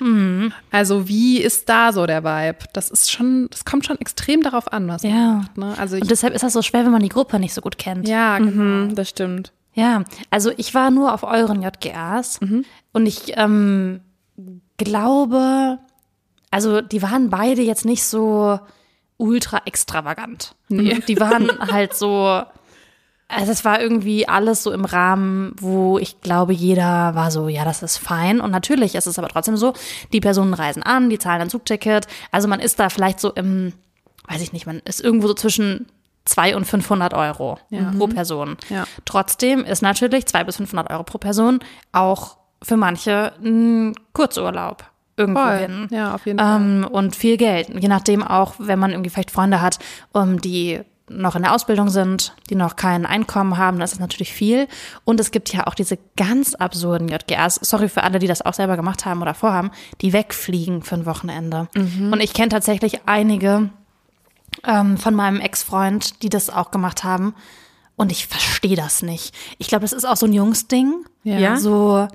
[0.70, 2.58] Also wie ist da so der Vibe?
[2.72, 5.10] Das ist schon, das kommt schon extrem darauf an, was Ja.
[5.10, 5.58] man macht.
[5.58, 5.74] Ne?
[5.76, 7.78] Also ich, Und deshalb ist das so schwer, wenn man die Gruppe nicht so gut
[7.78, 8.06] kennt.
[8.06, 8.50] ja, genau.
[8.52, 9.50] Mhm, das stimmt.
[9.74, 12.38] Ja, also ich war nur auf euren JGAs
[12.92, 14.00] und ich ähm,
[14.76, 15.78] glaube,
[16.50, 18.60] also die waren beide jetzt nicht so
[19.16, 20.54] ultra extravagant.
[21.08, 22.42] Die waren halt so,
[23.28, 27.64] also es war irgendwie alles so im Rahmen, wo ich glaube, jeder war so, ja,
[27.64, 28.40] das ist fein.
[28.40, 29.72] Und natürlich ist es aber trotzdem so,
[30.12, 32.06] die Personen reisen an, die zahlen ein Zugticket.
[32.30, 33.72] Also man ist da vielleicht so im,
[34.28, 35.86] weiß ich nicht, man ist irgendwo so zwischen
[36.24, 37.58] 200 und 500 Euro
[37.98, 38.56] pro Person.
[38.70, 38.84] Ja.
[39.04, 41.60] Trotzdem ist natürlich 200 bis 500 Euro pro Person
[41.92, 44.84] auch für manche ein Kurzurlaub
[45.16, 45.58] irgendwo Voll.
[45.58, 45.88] hin.
[45.90, 46.60] Ja, auf jeden Fall.
[46.60, 47.68] Ähm, und viel Geld.
[47.68, 49.78] Je nachdem auch, wenn man irgendwie vielleicht Freunde hat,
[50.12, 54.00] um, die noch in der Ausbildung sind, die noch kein Einkommen haben, dann ist das
[54.00, 54.66] natürlich viel.
[55.04, 58.54] Und es gibt ja auch diese ganz absurden JGAs, sorry für alle, die das auch
[58.54, 61.68] selber gemacht haben oder vorhaben, die wegfliegen für ein Wochenende.
[61.74, 63.68] Und ich kenne tatsächlich einige
[64.64, 67.34] ähm, von meinem Ex-Freund, die das auch gemacht haben.
[67.96, 69.34] Und ich verstehe das nicht.
[69.58, 71.04] Ich glaube, das ist auch so ein Jungsding.
[71.22, 71.56] Ja?
[71.58, 72.08] So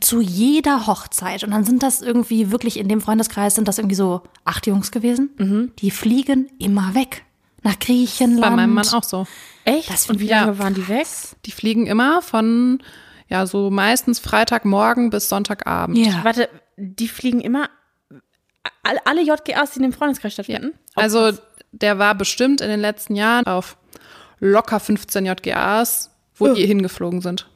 [0.00, 1.44] zu jeder Hochzeit.
[1.44, 4.90] Und dann sind das irgendwie wirklich in dem Freundeskreis sind das irgendwie so acht Jungs
[4.90, 5.72] gewesen.
[5.78, 7.24] Die fliegen immer weg.
[7.62, 8.40] Nach Griechenland.
[8.42, 9.26] Bei meinem Mann auch so.
[9.64, 9.88] Echt?
[9.88, 10.40] Das und wie ja.
[10.40, 11.06] lange waren die weg?
[11.46, 12.82] Die fliegen immer von,
[13.28, 15.96] ja, so meistens Freitagmorgen bis Sonntagabend.
[15.96, 16.24] Ja.
[16.24, 17.68] Warte, die fliegen immer
[18.82, 20.72] alle JGAs, die in dem Freundeskreis stattfinden?
[20.94, 21.32] Also
[21.72, 23.76] der war bestimmt in den letzten Jahren auf
[24.40, 26.54] locker 15 JGAs, wo Oh.
[26.54, 27.48] die hingeflogen sind.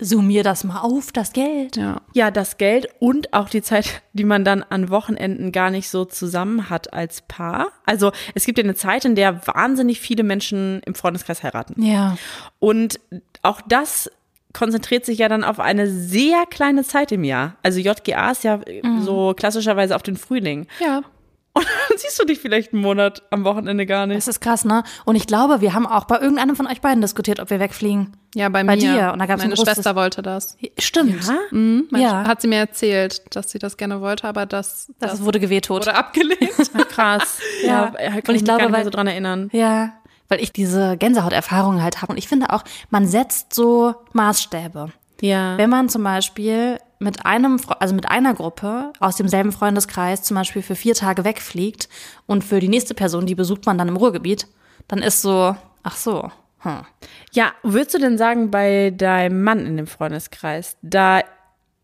[0.00, 1.76] Summier das mal auf, das Geld.
[1.76, 2.02] Ja.
[2.12, 6.04] Ja, das Geld und auch die Zeit, die man dann an Wochenenden gar nicht so
[6.04, 7.68] zusammen hat als Paar.
[7.86, 11.82] Also es gibt ja eine Zeit, in der wahnsinnig viele Menschen im Freundeskreis heiraten.
[11.82, 12.16] Ja.
[12.58, 13.00] Und
[13.42, 14.10] auch das
[14.54, 17.56] konzentriert sich ja dann auf eine sehr kleine Zeit im Jahr.
[17.62, 18.60] Also JGA ist ja
[19.00, 20.66] so klassischerweise auf den Frühling.
[20.80, 21.02] Ja.
[21.56, 24.16] Und dann siehst du dich vielleicht einen Monat am Wochenende gar nicht.
[24.16, 24.82] Das ist krass, ne?
[25.04, 28.16] Und ich glaube, wir haben auch bei irgendeinem von euch beiden diskutiert, ob wir wegfliegen.
[28.34, 28.80] Ja, bei, Bei mir.
[28.92, 29.10] dir.
[29.12, 30.56] Und da gab's ein Meine Schwester wollte das.
[30.80, 31.24] Stimmt.
[31.24, 31.38] Ja?
[31.52, 32.26] Mhm, Ja.
[32.26, 35.82] Hat sie mir erzählt, dass sie das gerne wollte, aber das, Das, das wurde gewehttot.
[35.86, 36.40] wurde abgelehnt.
[36.88, 37.38] Krass.
[37.64, 37.92] Ja.
[38.02, 39.48] ja kann Und ich mich glaube, gar nicht mehr weil- so dran erinnern.
[39.52, 39.92] Ja,
[40.34, 42.12] weil ich diese Gänsehaut-Erfahrungen halt habe.
[42.12, 44.88] Und ich finde auch, man setzt so Maßstäbe.
[45.20, 45.56] Ja.
[45.56, 50.62] Wenn man zum Beispiel mit einem, also mit einer Gruppe aus demselben Freundeskreis zum Beispiel
[50.62, 51.88] für vier Tage wegfliegt
[52.26, 54.48] und für die nächste Person, die besucht man dann im Ruhrgebiet,
[54.88, 56.80] dann ist so, ach so, hm.
[57.32, 61.20] Ja, würdest du denn sagen, bei deinem Mann in dem Freundeskreis, da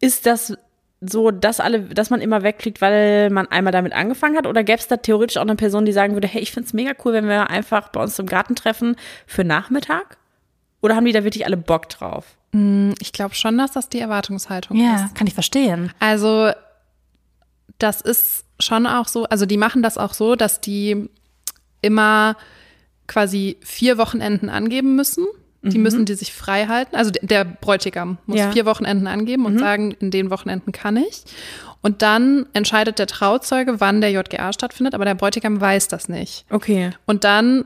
[0.00, 0.56] ist das
[1.00, 4.46] so, dass alle, dass man immer wegfliegt, weil man einmal damit angefangen hat?
[4.46, 6.92] Oder gäbe es da theoretisch auch eine Person, die sagen würde, hey, ich find's mega
[7.04, 10.18] cool, wenn wir einfach bei uns im Garten treffen für Nachmittag?
[10.82, 12.26] Oder haben die da wirklich alle Bock drauf?
[13.00, 14.82] Ich glaube schon, dass das die Erwartungshaltung ist.
[14.82, 15.92] Ja, kann ich verstehen.
[16.00, 16.50] Also
[17.78, 21.08] das ist schon auch so, also die machen das auch so, dass die
[21.80, 22.36] immer
[23.06, 25.26] quasi vier Wochenenden angeben müssen.
[25.62, 26.96] Die müssen die sich frei halten.
[26.96, 28.51] Also der- Bräutigam muss Ja.
[28.51, 31.23] vier Wochenenden angeben und sagen, in den Wochenenden kann ich.
[31.83, 36.44] Und dann entscheidet der Trauzeuge, wann der JGA stattfindet, aber der Bräutigam weiß das nicht.
[36.51, 36.90] Okay.
[37.07, 37.64] Und dann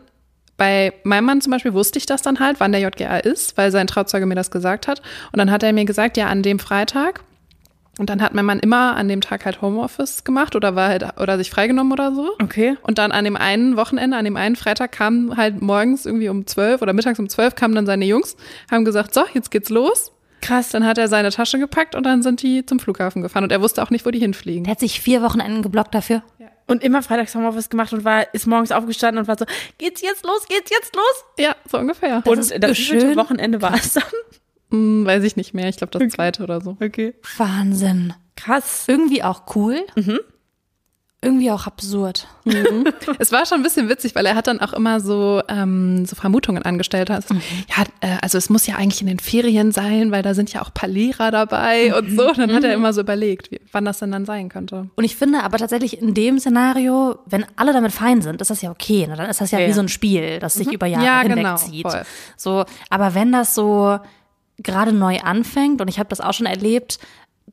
[0.56, 3.70] bei meinem Mann zum Beispiel wusste ich das dann halt, wann der JGA ist, weil
[3.72, 5.00] sein Trauzeuge mir das gesagt hat.
[5.32, 7.22] Und dann hat er mir gesagt, ja, an dem Freitag.
[7.98, 11.18] Und dann hat mein Mann immer an dem Tag halt Homeoffice gemacht oder war halt,
[11.20, 12.30] oder sich freigenommen oder so.
[12.42, 12.76] Okay.
[12.82, 16.46] Und dann an dem einen Wochenende, an dem einen Freitag kamen halt morgens irgendwie um
[16.46, 18.36] zwölf oder mittags um zwölf kamen dann seine Jungs,
[18.70, 20.12] haben gesagt, so, jetzt geht's los.
[20.40, 20.70] Krass.
[20.70, 23.62] Dann hat er seine Tasche gepackt und dann sind die zum Flughafen gefahren und er
[23.62, 24.64] wusste auch nicht, wo die hinfliegen.
[24.64, 26.22] Der hat sich vier Wochenenden geblockt dafür.
[26.66, 29.44] Und immer freitags Homeoffice gemacht und war, ist morgens aufgestanden und war so,
[29.76, 31.24] geht's jetzt los, geht's jetzt los?
[31.38, 32.22] Ja, so ungefähr.
[32.24, 33.00] und ist das schön.
[33.00, 34.02] schöne Wochenende war es dann.
[34.70, 35.68] Hm, weiß ich nicht mehr.
[35.68, 36.76] Ich glaube, das zweite oder so.
[36.80, 37.14] Okay.
[37.36, 38.12] Wahnsinn.
[38.36, 38.84] Krass.
[38.88, 39.84] Irgendwie auch cool.
[41.22, 42.28] Irgendwie auch absurd.
[43.18, 46.16] Es war schon ein bisschen witzig, weil er hat dann auch immer so, ähm, so
[46.16, 47.10] Vermutungen angestellt.
[47.10, 50.52] Also, Ja, äh, also es muss ja eigentlich in den Ferien sein, weil da sind
[50.52, 52.32] ja auch ein paar Lehrer dabei und so.
[52.32, 54.90] Dann hat er immer so überlegt, wie, wann das denn dann sein könnte.
[54.96, 58.60] Und ich finde aber tatsächlich in dem Szenario, wenn alle damit fein sind, ist das
[58.60, 59.06] ja okay.
[59.06, 59.16] Ne?
[59.16, 61.36] Dann ist das ja, Ja, wie so ein Spiel, das sich über Jahre Ja, hinweg
[61.36, 61.56] genau,
[61.88, 62.02] voll.
[62.36, 63.98] So, aber wenn das so
[64.58, 66.98] gerade neu anfängt, und ich habe das auch schon erlebt,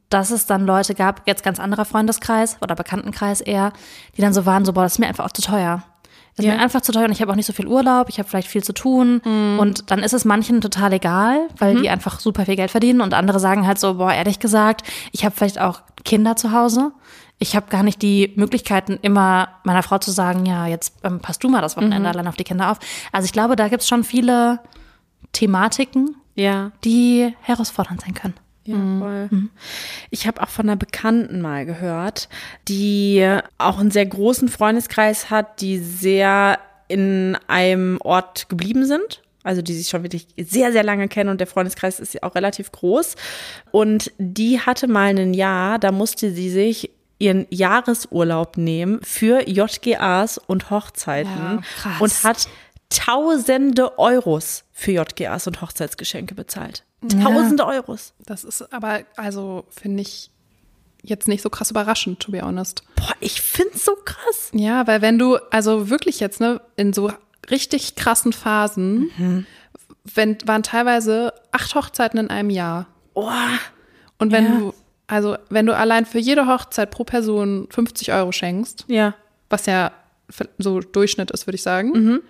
[0.09, 3.71] dass es dann Leute gab, jetzt ganz anderer Freundeskreis oder Bekanntenkreis eher,
[4.17, 5.83] die dann so waren, so, boah, das ist mir einfach auch zu teuer.
[6.35, 6.55] Das ist Ja.
[6.57, 8.47] mir einfach zu teuer und ich habe auch nicht so viel Urlaub, ich habe vielleicht
[8.47, 9.19] viel zu tun
[9.59, 13.13] und dann ist es manchen total egal, weil die einfach super viel Geld verdienen und
[13.13, 16.91] andere sagen halt so, boah, ehrlich gesagt, ich habe vielleicht auch Kinder zu Hause.
[17.39, 21.43] Ich habe gar nicht die Möglichkeiten, immer meiner Frau zu sagen, ja, jetzt ähm, passt
[21.43, 22.77] du mal das Wochenende allein auf die Kinder auf.
[23.11, 24.59] Also ich glaube, da gibt's schon viele
[25.33, 26.71] Thematiken, Ja.
[26.83, 28.33] die herausfordernd sein können.
[28.63, 29.29] Ja, voll.
[30.11, 32.29] Ich habe auch von einer Bekannten mal gehört,
[32.67, 39.23] die auch einen sehr großen Freundeskreis hat, die sehr in einem Ort geblieben sind.
[39.43, 42.35] Also die sich schon wirklich sehr, sehr lange kennen und der Freundeskreis ist ja auch
[42.35, 43.15] relativ groß.
[43.71, 50.37] Und die hatte mal ein Jahr, da musste sie sich ihren Jahresurlaub nehmen für JGAs
[50.37, 52.01] und Hochzeiten Ja, krass.
[52.01, 52.47] und hat
[52.91, 56.83] tausende Euros für JGAs und Hochzeitsgeschenke bezahlt.
[57.23, 58.13] Tausende Euros.
[58.25, 60.29] Das ist aber, also finde ich
[61.01, 62.83] jetzt nicht so krass überraschend, to be honest.
[62.95, 64.51] Boah, ich find's so krass.
[64.53, 67.11] Ja, weil wenn du, also wirklich jetzt, ne, in so
[67.49, 69.09] richtig krassen Phasen,
[70.13, 72.85] wenn, waren teilweise acht Hochzeiten in einem Jahr.
[73.15, 73.31] Oh,
[74.19, 74.59] Und wenn Ja.
[74.59, 74.73] du,
[75.07, 79.15] also wenn du allein für jede Hochzeit pro Person 50 Euro schenkst, ja.
[79.49, 79.91] was ja
[80.59, 82.21] so Durchschnitt ist, würde ich sagen,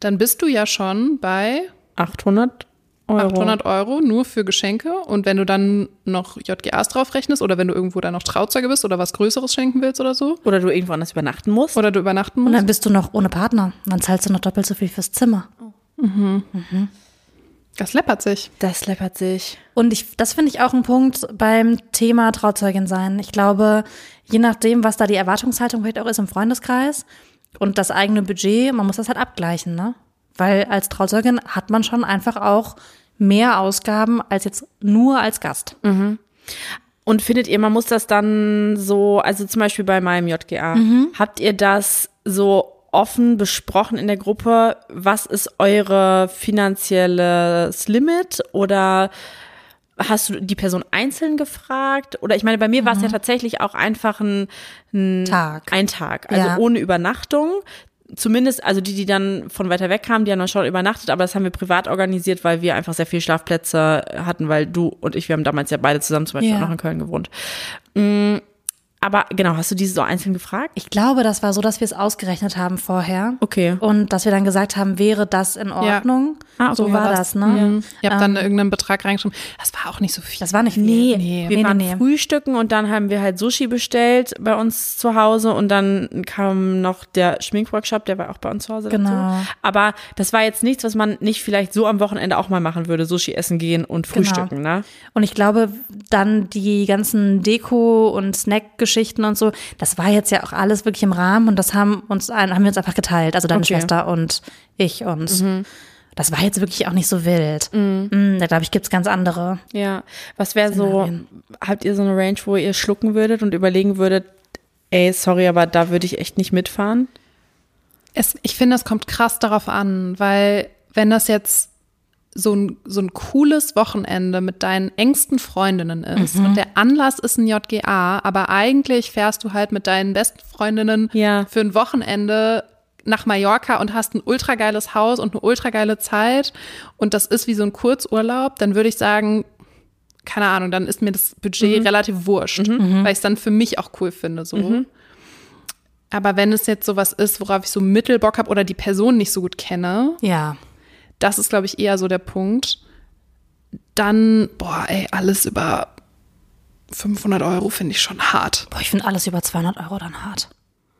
[0.00, 1.62] dann bist du ja schon bei
[1.96, 2.66] 800
[3.08, 3.28] Euro.
[3.28, 4.92] 800 Euro nur für Geschenke.
[5.06, 8.68] Und wenn du dann noch JGAs drauf rechnest oder wenn du irgendwo dann noch Trauzeuge
[8.68, 11.76] bist oder was Größeres schenken willst oder so, Oder du irgendwo anders übernachten musst.
[11.78, 12.58] oder du übernachten Und musst.
[12.58, 13.72] dann bist du noch ohne Partner.
[13.86, 15.48] Dann zahlst du noch doppelt so viel fürs Zimmer.
[17.76, 18.50] Das läppert sich.
[18.58, 19.56] Das läppert sich.
[19.74, 23.18] Und ich, das finde ich auch ein Punkt beim Thema Trauzeugin sein.
[23.20, 23.84] Ich glaube,
[24.24, 27.06] je nachdem, was da die Erwartungshaltung vielleicht auch ist im Freundeskreis
[27.58, 29.94] und das eigene Budget, man muss das halt abgleichen, ne?
[30.36, 32.76] Weil als Trauzeugin hat man schon einfach auch
[33.18, 35.76] mehr Ausgaben als jetzt nur als Gast.
[37.04, 40.76] Und findet ihr, man muss das dann so, also zum Beispiel bei meinem JGA,
[41.18, 44.76] habt ihr das so offen besprochen in der Gruppe?
[44.88, 48.40] Was ist eure finanzielles Limit?
[48.52, 49.10] Oder
[49.98, 52.18] hast du die Person einzeln gefragt?
[52.22, 54.48] Oder ich meine, bei mir war es ja tatsächlich auch einfach ein,
[54.94, 55.64] ein Tag.
[55.72, 56.56] Ein Tag, also Ja.
[56.58, 57.60] ohne Übernachtung.
[58.16, 61.24] Zumindest, also die, die dann von weiter weg kamen, die haben dann schon übernachtet, aber
[61.24, 65.14] das haben wir privat organisiert, weil wir einfach sehr viel Schlafplätze hatten, weil du und
[65.14, 66.56] ich, wir haben damals ja beide zusammen zum Beispiel Ja.
[66.56, 67.28] auch noch in Köln gewohnt.
[67.94, 68.36] Mm,
[69.00, 70.70] Aber genau, hast du diese so einzeln gefragt?
[70.74, 73.34] Ich glaube, das war so, dass wir es ausgerechnet haben vorher.
[73.40, 73.76] Okay.
[73.78, 76.36] Und dass wir dann gesagt haben, wäre das in Ordnung?
[76.58, 76.74] Ah, okay.
[76.76, 77.46] so war das, ne?
[77.46, 77.84] Mhm.
[78.02, 79.36] Ihr habt dann irgendeinen Betrag reingeschrieben.
[79.60, 80.40] Das war auch nicht so viel.
[80.40, 80.82] Das war nicht viel.
[80.82, 81.46] Nee, Nee.
[81.48, 81.96] wir Nee, waren nee, nee.
[81.96, 86.80] frühstücken und dann haben wir halt Sushi bestellt bei uns zu Hause und dann kam
[86.80, 89.10] noch der Schminkworkshop, der war auch bei uns zu Hause Genau.
[89.10, 89.46] dazu.
[89.62, 92.88] Aber das war jetzt nichts, was man nicht vielleicht so am Wochenende auch mal machen
[92.88, 94.82] würde, Sushi essen gehen und frühstücken, ne?
[95.14, 95.68] Und ich glaube,
[96.10, 98.34] dann die ganzen Deko- und
[98.88, 102.02] Snack-Geschichten und so, das war jetzt ja auch alles wirklich im Rahmen und das haben
[102.08, 103.34] uns haben wir uns einfach geteilt.
[103.34, 103.74] Also deine Okay.
[103.74, 104.42] Schwester und
[104.76, 105.64] ich und
[106.14, 107.70] das war jetzt wirklich auch nicht so wild.
[107.72, 109.58] Mm, Da glaube ich, gibt's ganz andere.
[109.72, 110.02] Ja.
[110.36, 111.08] Was wäre so,
[111.64, 114.24] habt ihr so eine Range, wo ihr schlucken würdet und überlegen würdet,
[114.90, 117.06] ey, sorry, aber da würde ich echt nicht mitfahren?
[118.14, 121.70] Es, ich finde, es kommt krass darauf an, weil wenn das jetzt
[122.34, 127.38] so ein, so ein cooles Wochenende mit deinen engsten Freundinnen ist und der Anlass ist
[127.38, 131.46] ein JGA, aber eigentlich fährst du halt mit deinen besten Freundinnen Ja.
[131.48, 132.64] für ein Wochenende
[133.04, 136.52] nach Mallorca und hast ein ultra geiles Haus und eine ultra geile Zeit
[136.96, 139.44] und das ist wie so ein Kurzurlaub, dann würde ich sagen,
[140.24, 143.78] keine Ahnung, dann ist mir das Budget relativ wurscht, weil ich es dann für mich
[143.78, 144.44] auch cool finde.
[144.44, 144.84] So.
[146.10, 149.32] Aber wenn es jetzt sowas ist, worauf ich so Mittelbock habe oder die Person nicht
[149.32, 150.56] so gut kenne, Ja.
[151.18, 152.78] Das ist, glaube ich, eher so der Punkt.
[153.94, 155.88] Dann, boah, ey, alles über
[156.92, 158.66] 500 Euro finde ich schon hart.
[158.70, 160.48] Boah, ich finde alles über 200 Euro dann hart.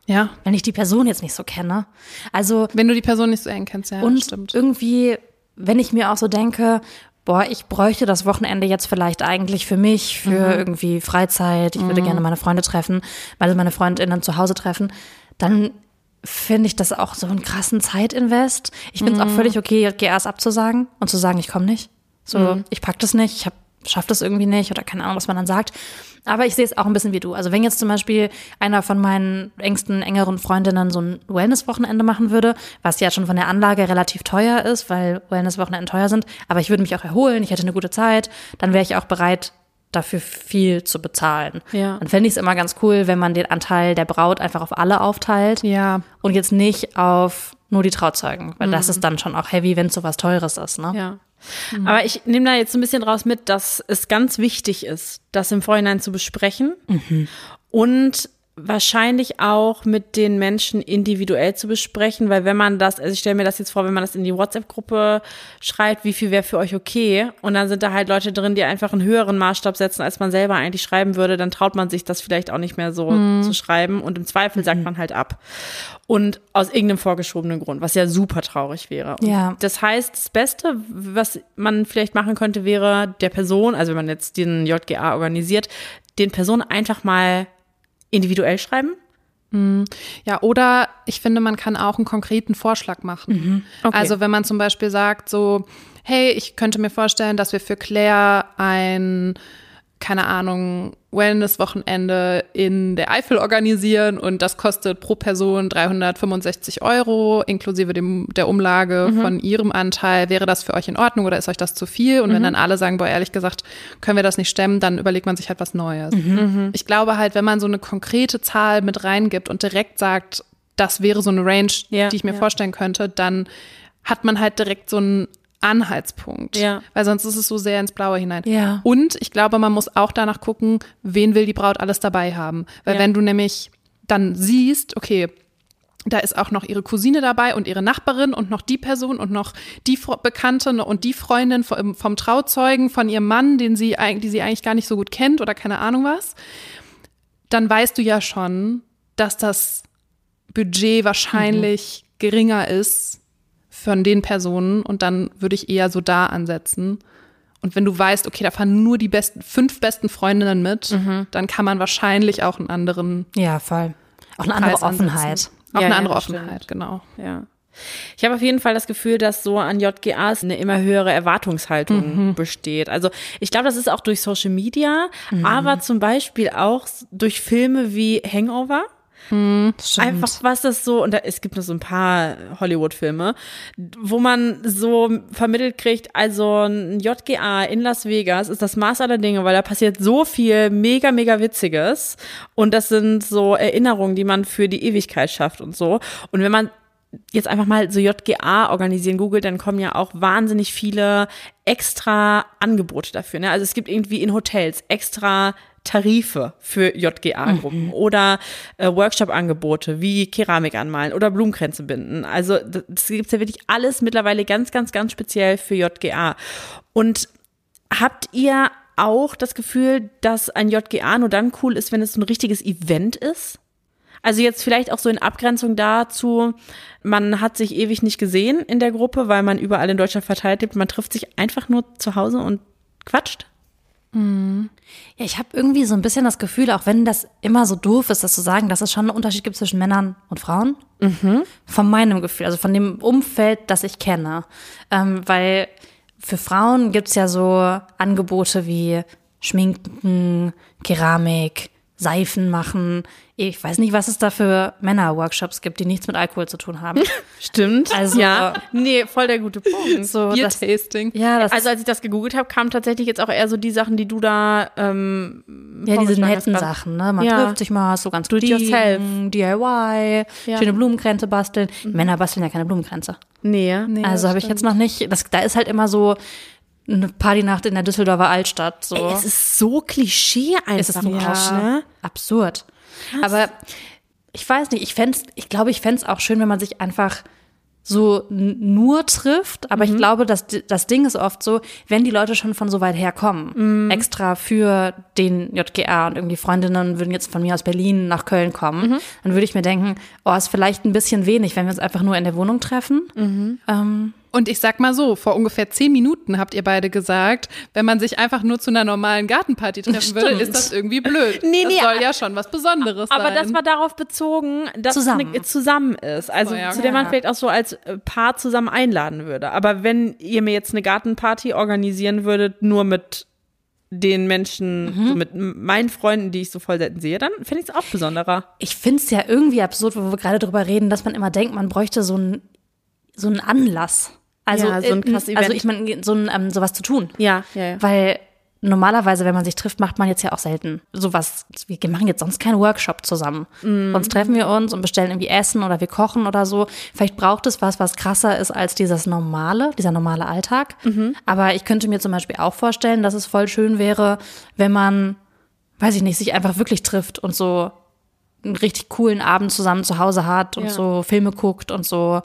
[0.07, 0.31] Ja.
[0.45, 1.87] Wenn ich die Person jetzt nicht so kenne.
[2.33, 4.55] Also, Wenn du die Person nicht so eng kennst, ja, und stimmt.
[4.55, 5.19] irgendwie,
[5.55, 6.81] wenn ich mir auch so denke,
[7.25, 12.01] boah, ich bräuchte das Wochenende jetzt vielleicht eigentlich für mich, für irgendwie Freizeit, ich würde
[12.01, 13.03] gerne meine Freunde treffen,
[13.39, 14.91] weil meine Freundinnen zu Hause treffen,
[15.37, 15.71] dann
[16.29, 18.71] finde ich das auch so einen krassen Zeitinvest.
[18.93, 21.91] Ich finde es auch völlig okay, GAs abzusagen und zu sagen, ich komme nicht.
[22.25, 23.55] So, ich pack das nicht, ich hab,
[23.87, 25.73] schaff das irgendwie nicht oder keine Ahnung, was man dann sagt.
[26.27, 27.33] Aber ich sehe es auch ein bisschen wie du.
[27.33, 28.29] Also wenn jetzt zum Beispiel
[28.61, 33.37] einer von meinen engsten, engeren Freundinnen so ein Wellness-Wochenende machen würde, was ja schon von
[33.37, 37.43] der Anlage relativ teuer ist, weil Wellness-Wochenenden teuer sind, aber ich würde mich auch erholen,
[37.43, 39.53] ich hätte eine gute Zeit, dann wäre ich auch bereit,
[39.93, 41.63] dafür viel zu bezahlen.
[41.73, 41.97] Ja.
[41.99, 44.77] Dann fände ich es immer ganz cool, wenn man den Anteil der Braut einfach auf
[44.77, 46.03] alle aufteilt Ja.
[46.23, 49.87] und jetzt nicht auf nur die Trauzeugen, weil das ist dann schon auch heavy, wenn
[49.87, 50.93] es so was Teures ist, ne?
[50.95, 51.19] Ja.
[51.85, 55.21] Aber ich nehme da jetzt so ein bisschen draus mit, dass es ganz wichtig ist,
[55.33, 56.75] das im Vorhinein zu besprechen
[57.71, 58.29] und
[58.61, 63.35] wahrscheinlich auch mit den Menschen individuell zu besprechen, weil wenn man das, also ich stelle
[63.37, 65.23] mir das jetzt vor, wenn man das in die WhatsApp-Gruppe
[65.61, 68.63] schreibt, wie viel wäre für euch okay und dann sind da halt Leute drin, die
[68.65, 72.05] einfach einen höheren Maßstab setzen, als man selber eigentlich schreiben würde, dann traut man sich
[72.05, 73.09] das vielleicht auch nicht mehr so
[73.43, 75.41] zu schreiben und im Zweifel sagt man halt ab.
[76.07, 79.17] Und aus irgendeinem vorgeschobenen Grund, was ja super traurig wäre.
[79.21, 79.57] Und Ja.
[79.61, 84.09] das heißt, das Beste, was man vielleicht machen könnte, wäre der Person, also wenn man
[84.09, 85.69] jetzt den JGA organisiert,
[86.19, 87.47] den Personen einfach mal
[88.11, 88.93] individuell schreiben.
[90.25, 93.65] Ja, oder ich finde, man kann auch einen konkreten Vorschlag machen.
[93.83, 93.97] Okay.
[93.97, 95.67] Also wenn man zum Beispiel sagt, so,
[96.03, 99.35] hey, ich könnte mir vorstellen, dass wir für Claire ein,
[100.01, 107.93] keine Ahnung, Wellness-Wochenende in der Eifel organisieren und das kostet pro Person 365 Euro inklusive
[107.93, 110.29] dem, der Umlage von ihrem Anteil.
[110.29, 112.21] Wäre das für euch in Ordnung oder ist euch das zu viel?
[112.21, 113.63] Und wenn dann alle sagen, boah, ehrlich gesagt,
[114.01, 116.15] können wir das nicht stemmen, dann überlegt man sich halt was Neues.
[116.73, 120.45] Ich glaube halt, wenn man so eine konkrete Zahl mit reingibt und direkt sagt,
[120.77, 122.39] das wäre so eine Range, Ja, die ich mir ja.
[122.39, 123.49] vorstellen könnte, dann
[124.05, 125.29] hat man halt direkt so einen
[125.61, 126.57] Anhaltspunkt.
[126.57, 126.83] Ja.
[126.95, 128.43] Weil sonst ist es so sehr ins Blaue hinein.
[128.47, 128.81] Ja.
[128.85, 132.67] Und ich glaube, man muss auch danach gucken, wen will die Braut alles dabei haben.
[132.85, 133.01] Weil Ja.
[133.01, 133.71] wenn du nämlich
[134.07, 135.29] dann siehst, okay,
[136.07, 139.31] da ist auch noch ihre Cousine dabei und ihre Nachbarin und noch die Person und
[139.31, 139.53] noch
[139.87, 144.41] die Bekannte und die Freundin vom, vom Trauzeugen von ihrem Mann, den sie, die sie
[144.41, 146.35] eigentlich gar nicht so gut kennt oder keine Ahnung was,
[147.51, 148.83] dann weißt du ja schon,
[149.17, 149.83] dass das
[150.55, 153.21] Budget wahrscheinlich geringer ist
[153.83, 156.99] von den Personen und dann würde ich eher so da ansetzen.
[157.61, 160.97] Und wenn du weißt, okay, da fahren nur die besten, fünf besten Freundinnen mit,
[161.33, 163.95] dann kann man wahrscheinlich auch einen anderen Ja, voll.
[164.37, 165.09] Auch eine andere Preis ansetzen.
[165.09, 165.51] Offenheit.
[165.75, 166.69] Auch Ja, eine ja, andere das Offenheit, stimmt.
[166.69, 167.01] genau.
[167.17, 167.43] Ja.
[168.17, 172.35] Ich habe auf jeden Fall das Gefühl, dass so an JGAs eine immer höhere Erwartungshaltung
[172.35, 172.89] besteht.
[172.89, 173.11] Also
[173.41, 175.09] ich glaube, das ist auch durch Social Media,
[175.45, 178.85] aber zum Beispiel auch durch Filme wie Hangover.
[179.29, 179.99] Stimmt.
[179.99, 183.35] Einfach was das so, und da, es gibt nur so ein paar Hollywood-Filme,
[183.99, 189.19] wo man so vermittelt kriegt, also ein JGA in Las Vegas ist das Maß aller
[189.19, 192.17] Dinge, weil da passiert so viel mega, mega Witziges.
[192.55, 196.01] Und das sind so Erinnerungen, die man für die Ewigkeit schafft und so.
[196.31, 196.71] Und wenn man
[197.33, 201.29] jetzt einfach mal so JGA organisieren googelt, dann kommen ja auch wahnsinnig viele
[201.65, 203.41] extra Angebote dafür.
[203.41, 203.51] Ne?
[203.51, 205.55] Also es gibt irgendwie in Hotels extra
[205.89, 208.39] Tarife für JGA-Gruppen oder
[208.77, 212.27] äh, Workshop-Angebote wie Keramik anmalen oder Blumenkränze binden.
[212.27, 216.37] Also das, gibt's ja wirklich alles mittlerweile ganz, ganz, ganz speziell für JGA.
[216.93, 217.31] Und
[217.93, 222.23] habt ihr auch das Gefühl, dass ein JGA nur dann cool ist, wenn es ein
[222.23, 223.59] richtiges Event ist?
[224.21, 226.53] Also jetzt vielleicht auch so in Abgrenzung dazu,
[227.03, 230.61] man hat sich ewig nicht gesehen in der Gruppe, weil man überall in Deutschland verteilt
[230.61, 230.77] lebt.
[230.77, 232.61] Man trifft sich einfach nur zu Hause und
[233.07, 233.47] quatscht.
[235.17, 238.11] Ja, ich habe irgendwie so ein bisschen das Gefühl, auch wenn das immer so doof
[238.11, 240.77] ist, das zu sagen, dass es schon einen Unterschied gibt zwischen Männern und Frauen.
[241.67, 244.45] Von meinem Gefühl, also von dem Umfeld, das ich kenne.
[244.91, 245.69] Ähm, weil
[246.19, 249.03] für Frauen gibt's ja so Angebote wie
[249.41, 250.53] Schminken,
[250.83, 251.71] Keramik,
[252.01, 253.03] Seifen machen.
[253.35, 256.81] Ich weiß nicht, was es da für Männer-Workshops gibt, die nichts mit Alkohol zu tun
[256.81, 257.01] haben.
[257.41, 257.93] Stimmt.
[257.95, 258.55] Also- ja.
[258.73, 260.07] Nee, voll der gute Punkt.
[260.07, 261.11] So, Bier-Tasting.
[261.15, 263.73] ja, das Also als ich das gegoogelt habe, kamen tatsächlich jetzt auch eher so die
[263.73, 265.43] Sachen, die du da ähm,
[265.87, 266.57] Ja, diese hast netten.
[266.57, 267.13] Sachen, ne?
[267.13, 267.45] Man Ja.
[267.47, 269.03] trifft sich mal, so ganz Do it yourself.
[269.31, 270.59] DIY, Ja.
[270.59, 271.69] schöne Blumenkränze basteln.
[271.85, 273.17] Männer basteln ja keine Blumenkränze.
[273.43, 273.73] Nee.
[274.03, 276.17] also habe ich jetzt noch nicht, das, da ist halt immer so
[276.89, 278.85] eine Partynacht in der Düsseldorfer Altstadt.
[278.85, 278.97] So.
[278.97, 280.79] Ey, es ist so Klischee einfach.
[280.79, 281.85] Es ist ein auch, ne?
[282.03, 282.65] absurd.
[283.23, 283.49] Aber
[284.33, 287.23] ich weiß nicht, ich fänd's, ich glaube, ich fänd's auch schön, wenn man sich einfach
[287.83, 289.71] so nur trifft.
[289.71, 292.81] Aber ich glaube, dass das Ding ist oft so, wenn die Leute schon von so
[292.81, 298.07] weit herkommen, extra für den JGA und irgendwie Freundinnen würden jetzt von mir aus Berlin
[298.07, 301.65] nach Köln kommen, dann würde ich mir denken, oh, ist vielleicht ein bisschen wenig, wenn
[301.65, 303.09] wir uns einfach nur in der Wohnung treffen.
[303.67, 307.85] Ähm, Und ich sag mal so, vor ungefähr zehn Minuten habt ihr beide gesagt, wenn
[307.85, 310.43] man sich einfach nur zu einer normalen Gartenparty treffen würde, Stimmt.
[310.43, 311.41] ist das irgendwie blöd.
[311.43, 313.35] Nee, das nee, soll ja schon was Besonderes Aber sein.
[313.35, 315.21] das war darauf bezogen, dass Zusammen.
[315.31, 316.31] es eine, zusammen ist.
[316.31, 316.71] Also So, ja.
[316.71, 317.09] zu der man Ja.
[317.11, 319.51] vielleicht auch so als äh, Paar zusammen einladen würde.
[319.51, 323.27] Aber wenn ihr mir jetzt eine Gartenparty organisieren würdet, nur mit
[323.91, 325.09] den Menschen, Mhm.
[325.09, 327.85] so mit meinen Freunden, die ich so voll selten sehe, dann fände ich es auch
[327.91, 328.45] besonderer.
[328.59, 331.69] ich find's ja irgendwie absurd, wo wir gerade drüber reden, dass man immer denkt, man
[331.69, 332.43] bräuchte so einen
[333.17, 334.13] so einen Anlass.
[334.49, 335.55] Also, Ja, so ein krasses also Event.
[335.55, 337.11] ich meine, so ein, ähm, sowas zu tun.
[337.19, 337.83] Ja, ja, ja.
[337.83, 338.19] Weil
[338.61, 341.47] normalerweise, wenn man sich trifft, macht man jetzt ja auch selten sowas.
[341.69, 343.47] Wir machen jetzt sonst keinen Workshop zusammen.
[343.63, 343.93] Mhm.
[343.93, 346.67] Sonst treffen wir uns und bestellen irgendwie Essen oder wir kochen oder so.
[346.93, 350.75] Vielleicht braucht es was, was krasser ist als dieses normale, dieser normale Alltag.
[350.85, 351.15] Mhm.
[351.25, 354.19] Aber ich könnte mir zum Beispiel auch vorstellen, dass es voll schön wäre,
[354.57, 355.15] wenn man,
[355.79, 357.71] weiß ich nicht, sich einfach wirklich trifft und so
[358.45, 360.71] einen richtig coolen Abend zusammen zu Hause hat und Ja.
[360.71, 362.23] so Filme guckt und so.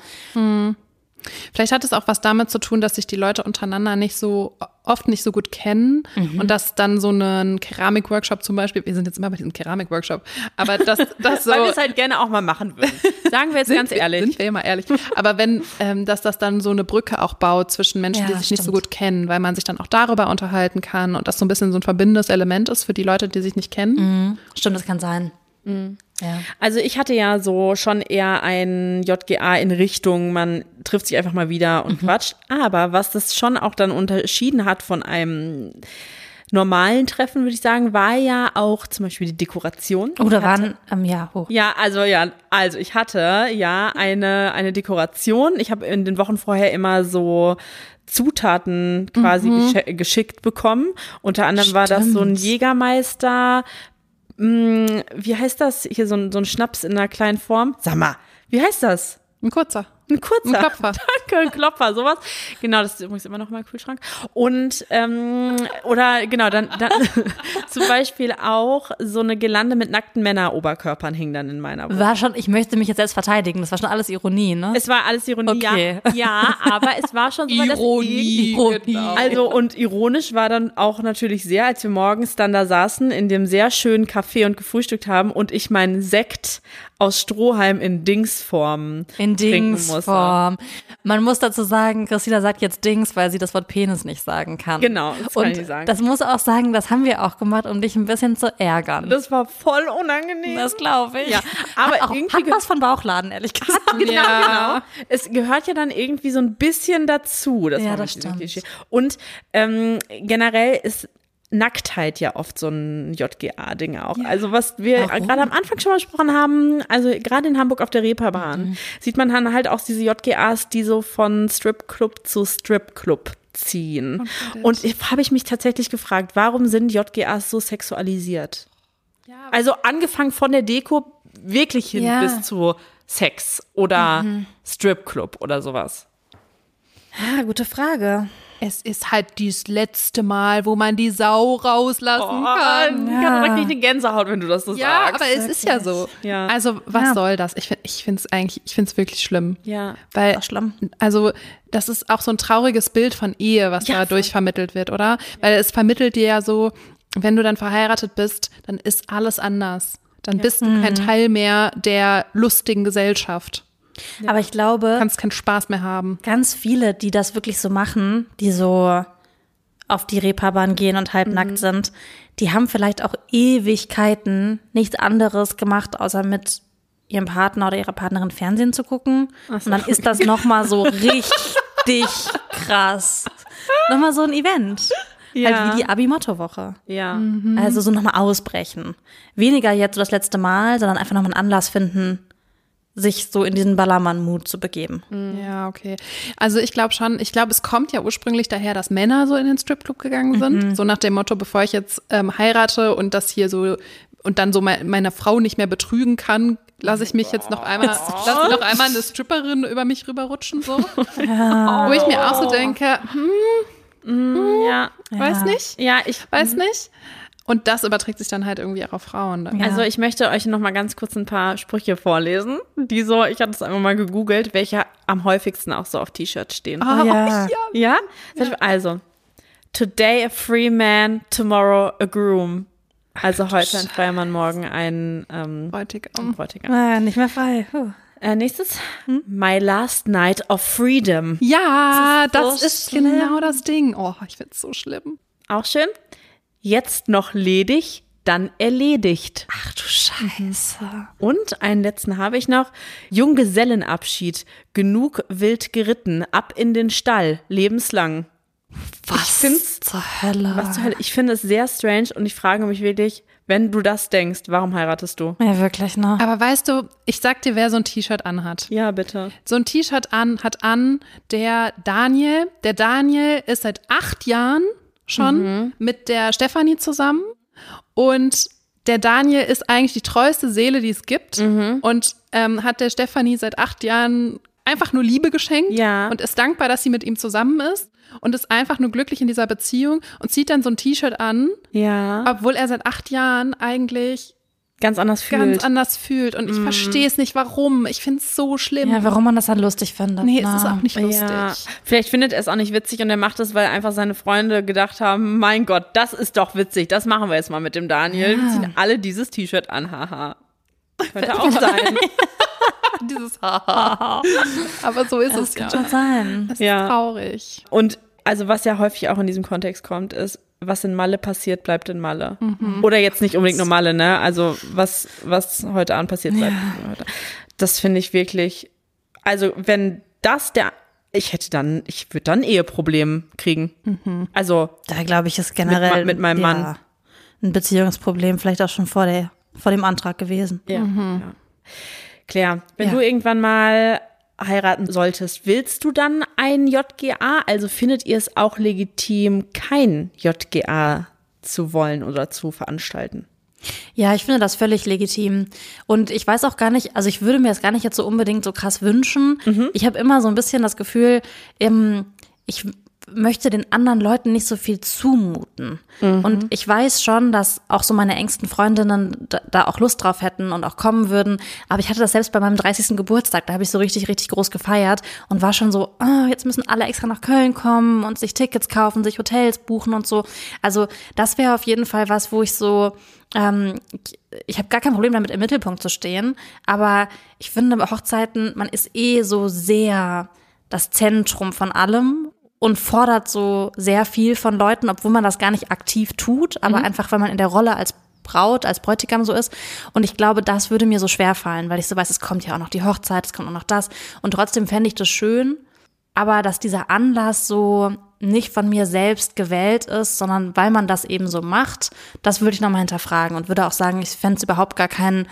[1.53, 4.57] Vielleicht hat es auch was damit zu tun, dass sich die Leute untereinander nicht so
[4.85, 6.41] oft nicht so gut kennen Mhm.
[6.41, 10.23] und dass dann so ein Keramik-Workshop zum Beispiel, wir sind jetzt immer bei diesem Keramik-Workshop,
[10.57, 11.51] aber das, das so.
[11.51, 12.91] Weil wir es halt gerne auch mal machen würden.
[13.31, 14.21] Sagen wir jetzt ganz wir- ehrlich.
[14.21, 14.85] Sind wir immer ehrlich.
[15.15, 18.33] Aber wenn, ähm, dass das dann so eine Brücke auch baut zwischen Menschen, Ja, die
[18.39, 18.83] sich nicht so stimmt.
[18.83, 21.71] gut kennen, weil man sich dann auch darüber unterhalten kann und das so ein bisschen
[21.71, 24.37] so ein verbindendes Element ist für die Leute, die sich nicht kennen.
[24.55, 25.31] Stimmt, das kann sein.
[25.65, 25.97] Mhm.
[26.21, 26.39] Ja.
[26.59, 31.33] Also ich hatte ja so schon eher ein JGA in Richtung, man trifft sich einfach
[31.33, 32.35] mal wieder und quatscht.
[32.49, 35.73] Aber was das schon auch dann unterschieden hat von einem
[36.51, 40.11] normalen Treffen, würde ich sagen, war ja auch zum Beispiel die Dekoration.
[40.19, 41.49] Oder hatte- waren, ähm, ja, hoch.
[41.49, 45.53] Ja, also ja, also ich hatte ja eine, eine Dekoration.
[45.57, 47.57] Ich habe in den Wochen vorher immer so
[48.05, 50.87] Zutaten quasi gesche- geschickt bekommen.
[51.21, 52.39] Unter anderem war das so ein Stimmt.
[52.39, 53.63] Jägermeister,
[54.37, 55.87] mh, wie heißt das?
[55.89, 57.75] Hier so ein, so ein Schnaps in einer kleinen Form.
[57.79, 58.17] Sag mal,
[58.49, 59.19] wie heißt das?
[59.41, 59.85] Ein kurzer.
[60.09, 60.45] Ein kurzer.
[60.45, 60.91] Ein Klopfer.
[61.29, 62.17] Danke, ein Klopfer, sowas.
[62.61, 63.99] Genau, das ist übrigens immer noch mal Kühlschrank.
[64.33, 66.91] Und, ähm, oder genau, dann, dann
[67.69, 71.99] zum Beispiel auch so eine Gelande mit nackten Männeroberkörpern hing dann in meiner Wohnung.
[71.99, 73.61] War schon, ich möchte mich jetzt selbst verteidigen.
[73.61, 74.73] Das war schon alles Ironie, ne?
[74.75, 75.99] Es war alles Ironie, Okay.
[76.13, 76.23] ja.
[76.23, 78.51] Ja, aber es war schon so, Ironie.
[78.53, 78.79] Ironie.
[78.85, 79.13] Genau.
[79.15, 83.29] Also und ironisch war dann auch natürlich sehr, als wir morgens dann da saßen in
[83.29, 86.61] dem sehr schönen Café und gefrühstückt haben und ich meinen Sekt
[87.03, 89.35] aus Strohhalm in Dingsform In.
[89.35, 90.57] Dingsform.
[91.03, 94.57] Man muss dazu sagen, Christina sagt jetzt Dings, weil sie das Wort Penis nicht sagen
[94.57, 94.79] kann.
[94.81, 95.85] Genau, das kann Und ich sagen.
[95.85, 99.09] das muss auch sagen, das haben wir auch gemacht, um dich ein bisschen zu ärgern.
[99.09, 100.55] Das war voll unangenehm.
[100.55, 101.29] Das glaube ich.
[101.31, 101.41] Ja,
[101.75, 103.81] aber hat auch, irgendwie hat was von Bauchladen, ehrlich gesagt.
[104.13, 104.81] Ja.
[105.09, 107.69] Es gehört ja dann irgendwie so ein bisschen dazu.
[107.69, 108.41] Das Ja, war das stimmt.
[108.89, 109.17] Und
[109.53, 111.07] ähm, generell ist
[111.53, 114.17] Nacktheit ja oft so ein JGA-Ding auch.
[114.25, 117.89] Also was wir gerade am Anfang schon mal besprochen haben, also gerade in Hamburg auf
[117.89, 118.77] der Reeperbahn, Mhm.
[118.99, 124.27] sieht man dann halt auch diese JGAs, die so von Stripclub zu Stripclub ziehen.
[124.63, 124.79] Und
[125.11, 128.67] habe ich mich tatsächlich gefragt, warum sind JGAs so sexualisiert?
[129.51, 131.05] Also angefangen von der Deko
[131.39, 132.21] wirklich hin Ja.
[132.21, 132.73] bis zu
[133.05, 134.25] Sex oder
[134.65, 136.07] Stripclub oder sowas.
[137.37, 138.27] Ja, gute Frage.
[138.65, 143.07] Es ist halt das letzte Mal, wo man die Sau rauslassen kann.
[143.21, 143.41] ja.
[143.41, 145.15] da krieg ich eine Gänsehaut, wenn du das so Ja, sagst.
[145.21, 146.07] aber es ist ja so.
[146.21, 146.47] Ja.
[146.47, 147.13] Also, was Ja.
[147.13, 147.53] soll das?
[147.57, 149.57] Ich finde ich finde es eigentlich, ich finde es wirklich schlimm.
[149.63, 149.95] Ja.
[150.13, 150.73] Weil, Auch schlimm.
[150.99, 151.31] also,
[151.71, 155.17] das ist auch so ein trauriges Bild von Ehe, was Ja, dadurch vermittelt wird, oder?
[155.41, 156.71] Weil es vermittelt dir ja so,
[157.15, 159.99] wenn du dann verheiratet bist, dann ist alles anders.
[160.23, 163.62] Dann bist du kein Teil mehr der lustigen Gesellschaft.
[164.25, 166.19] Aber ich glaube, Du kannst keinen Spaß mehr haben.
[166.23, 169.03] ganz viele, die das wirklich so machen, die so
[169.87, 171.13] auf die Reeperbahn gehen und Mhm.
[171.13, 171.91] halbnackt sind,
[172.39, 176.61] die haben vielleicht auch Ewigkeiten nichts anderes gemacht, außer mit
[177.07, 179.27] ihrem Partner oder ihrer Partnerin Fernsehen zu gucken.
[179.49, 180.81] Und dann ist das nochmal so
[181.85, 182.05] richtig
[182.49, 183.25] krass.
[183.89, 184.89] Nochmal so ein Event.
[185.35, 186.75] Halt wie die Abi-Motto-Woche.
[186.85, 187.19] Ja.
[187.57, 188.95] Also so nochmal ausbrechen.
[189.35, 192.19] Weniger jetzt so das letzte Mal, sondern einfach nochmal einen Anlass finden,
[192.95, 195.01] sich so in diesen Ballermann-Mut zu begeben.
[195.41, 195.95] Ja, okay.
[196.37, 199.47] Also ich glaube schon, ich glaube, es kommt ja ursprünglich daher, dass Männer so in
[199.47, 200.75] den Stripclub gegangen sind.
[200.75, 203.77] So nach dem Motto, bevor ich jetzt ähm, heirate und das hier so
[204.23, 207.63] und dann so me meine Frau nicht mehr betrügen kann, lasse ich mich jetzt noch
[207.63, 210.77] einmal, lasse noch einmal eine Stripperin über mich rüberrutschen, so.
[210.95, 212.99] Wo ich mir auch so denke,
[214.03, 214.37] hm,
[214.67, 214.91] Ja.
[215.11, 216.91] weiß nicht, Ja, ich weiß nicht.
[217.45, 219.43] Und das überträgt sich dann halt irgendwie auch auf Frauen.
[219.45, 219.59] Dann.
[219.59, 219.65] Ja.
[219.65, 223.41] Also ich möchte euch noch mal ganz kurz ein paar Sprüche vorlesen, die so, ich
[223.41, 226.81] hatte es einfach mal gegoogelt, welche am häufigsten auch so auf T-Shirts stehen.
[226.81, 227.47] Oh, ja.
[227.73, 227.97] Ja?
[228.61, 229.01] Also,
[229.73, 232.65] today a free man, tomorrow a groom.
[233.21, 236.33] Also heute ein freier Mann, morgen ein ähm, Bräutigam.
[236.33, 236.71] Bräutigam.
[236.71, 237.67] Ah, nicht mehr frei.
[237.71, 237.91] Huh.
[238.21, 238.79] Äh, nächstes,
[239.27, 241.37] my last night of freedom.
[241.41, 243.11] Ja, Das das ist ist, so schlimm.
[243.11, 243.95] genau das Ding.
[243.95, 245.19] Oh, ich find's so schlimm.
[245.49, 245.87] Auch schön.
[246.65, 249.47] Jetzt noch ledig, dann erledigt.
[249.51, 250.79] Ach du Scheiße.
[251.19, 252.71] Und einen letzten habe ich noch.
[253.09, 254.45] Junggesellenabschied.
[254.71, 256.23] Genug wild geritten.
[256.31, 257.41] Ab in den Stall.
[257.49, 258.25] Lebenslang.
[259.07, 260.53] Was find's- zur Hölle?
[260.55, 260.95] Was zur Hölle?
[260.99, 264.73] Ich finde es sehr strange und ich frage mich wirklich, wenn du das denkst, warum
[264.73, 265.35] heiratest du?
[265.41, 266.17] Ja, wirklich, ne?
[266.21, 268.67] Aber weißt du, ich sag dir, wer so ein T-Shirt anhat.
[268.69, 269.31] Ja, bitte.
[269.43, 271.01] So ein T-Shirt an hat an
[271.31, 272.47] der Daniel.
[272.63, 274.63] Der Daniel ist seit acht Jahren
[275.05, 277.21] schon mit der Stefanie zusammen.
[277.93, 278.47] Und
[278.87, 281.39] der Daniel ist eigentlich die treueste Seele, die es gibt.
[281.39, 285.71] Und ähm, hat der Stefanie seit acht Jahren einfach nur Liebe geschenkt.
[285.73, 286.09] Ja.
[286.09, 287.89] Und ist dankbar, dass sie mit ihm zusammen ist.
[288.21, 291.49] Und ist einfach nur glücklich in dieser Beziehung und zieht dann so ein T-Shirt an,
[291.71, 292.23] Ja.
[292.29, 294.35] obwohl er seit acht Jahren eigentlich
[294.83, 295.41] Ganz anders fühlt.
[295.41, 296.35] ganz anders fühlt.
[296.35, 297.85] Und ich verstehe es nicht, warum.
[297.85, 298.91] Ich finde es so schlimm.
[298.91, 300.25] Ja, warum man das dann lustig findet.
[300.25, 300.47] nee, ne?
[300.49, 301.21] es ist auch nicht lustig.
[301.29, 301.53] Ja,
[301.85, 304.61] vielleicht findet er es auch nicht witzig und er macht es, weil einfach seine Freunde
[304.61, 307.87] gedacht haben, mein Gott, das ist doch witzig, das machen wir jetzt mal mit dem
[307.87, 308.37] Daniel.
[308.37, 310.35] Wir ziehen alle dieses T-Shirt an, haha.
[311.13, 311.97] Könnte auch sein.
[313.09, 314.21] Dieses Haha.
[314.83, 315.67] Aber so ist es ja.
[315.67, 316.49] Kann schon sein.
[316.53, 316.83] Es Ja.
[316.83, 317.65] ist traurig.
[317.69, 321.63] Und also was ja häufig auch in diesem Kontext kommt, ist, was in Malle passiert,
[321.63, 322.37] bleibt in Malle.
[322.81, 324.19] Oder jetzt nicht unbedingt nur Malle, ne?
[324.19, 326.53] Also was, was heute Abend passiert, bleibt
[326.89, 327.05] heute.
[327.57, 328.69] Das finde ich wirklich,
[329.23, 330.73] also wenn das der,
[331.11, 333.71] ich hätte dann, ich würde dann Eheproblem kriegen.
[334.33, 336.77] Also Da glaube ich, ist generell Mit- mit meinem ja, Mann.
[337.43, 340.61] ein Beziehungsproblem vielleicht auch schon vor, der, vor dem Antrag gewesen.
[340.67, 340.79] Ja.
[340.79, 341.21] ja.
[342.27, 342.93] Claire, wenn Ja.
[342.95, 344.01] du irgendwann mal
[344.47, 347.43] heiraten solltest, willst du dann ein JGA?
[347.47, 351.07] Also findet ihr es auch legitim, kein JGA
[351.41, 353.27] zu wollen oder zu veranstalten?
[353.93, 355.47] Ja, ich finde das völlig legitim.
[355.87, 358.05] Und ich weiß auch gar nicht, also ich würde mir das gar nicht jetzt so
[358.05, 359.39] unbedingt so krass wünschen.
[359.73, 361.21] Ich habe immer so ein bisschen das Gefühl,
[361.59, 362.05] ähm,
[362.45, 362.65] ich
[363.11, 365.79] möchte den anderen Leuten nicht so viel zumuten.
[366.01, 370.21] Und ich weiß schon, dass auch so meine engsten Freundinnen da, da auch Lust drauf
[370.21, 371.37] hätten und auch kommen würden.
[371.69, 372.97] Aber ich hatte das selbst bei meinem 30.
[372.97, 376.45] Geburtstag, da habe ich so richtig, richtig groß gefeiert und war schon so, ah, jetzt
[376.45, 380.23] müssen alle extra nach Köln kommen und sich Tickets kaufen, sich Hotels buchen und so.
[380.61, 382.93] Also das wäre auf jeden Fall was, wo ich so,
[383.35, 386.35] ähm, ich, ich habe gar kein Problem damit, im Mittelpunkt zu stehen.
[386.65, 390.29] Aber ich finde, bei Hochzeiten, man ist eh so sehr
[390.69, 392.32] das Zentrum von allem
[392.63, 396.77] und fordert so sehr viel von Leuten, obwohl man das gar nicht aktiv tut, aber
[396.77, 397.93] einfach, weil man in der Rolle als
[398.23, 399.51] Braut, als Bräutigam so ist.
[399.91, 402.47] Und ich glaube, das würde mir so schwer fallen, weil ich so weiß, es kommt
[402.47, 403.89] ja auch noch die Hochzeit, es kommt auch noch das.
[404.21, 405.57] Und trotzdem fände ich das schön,
[406.13, 411.03] aber dass dieser Anlass so nicht von mir selbst gewählt ist, sondern weil man das
[411.03, 411.89] eben so macht,
[412.21, 415.27] das würde ich nochmal hinterfragen und würde auch sagen, ich fände es überhaupt gar kein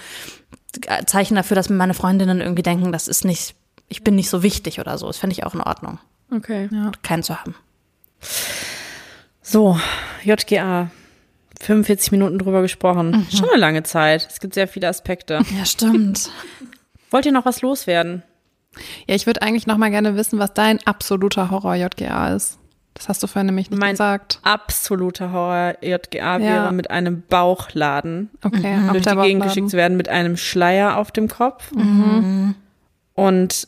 [1.05, 3.55] Zeichen dafür, dass meine Freundinnen irgendwie denken, das ist nicht,
[3.87, 5.07] ich bin nicht so wichtig oder so.
[5.07, 5.97] Das fände ich auch in Ordnung,
[6.31, 6.69] Okay.
[7.03, 7.55] keinen zu haben.
[9.41, 9.79] So,
[10.23, 10.89] JGA.
[11.59, 13.27] 45 Minuten drüber gesprochen.
[13.31, 14.27] Schon eine lange Zeit.
[14.31, 15.41] Es gibt sehr viele Aspekte.
[15.57, 16.31] Ja, stimmt.
[17.11, 18.23] Wollt ihr noch was loswerden?
[19.07, 22.57] Ja, ich würde eigentlich noch mal gerne wissen, was dein absoluter Horror JGA ist.
[22.95, 24.39] Das hast du vorhin nämlich nicht Mein gesagt.
[24.43, 26.39] absoluter Horror JGA Ja.
[26.39, 29.39] wäre mit einem Bauchladen Okay, durch auf die der Gegend Bauchladen.
[29.41, 31.71] geschickt zu werden mit einem Schleier auf dem Kopf.
[33.13, 33.67] Und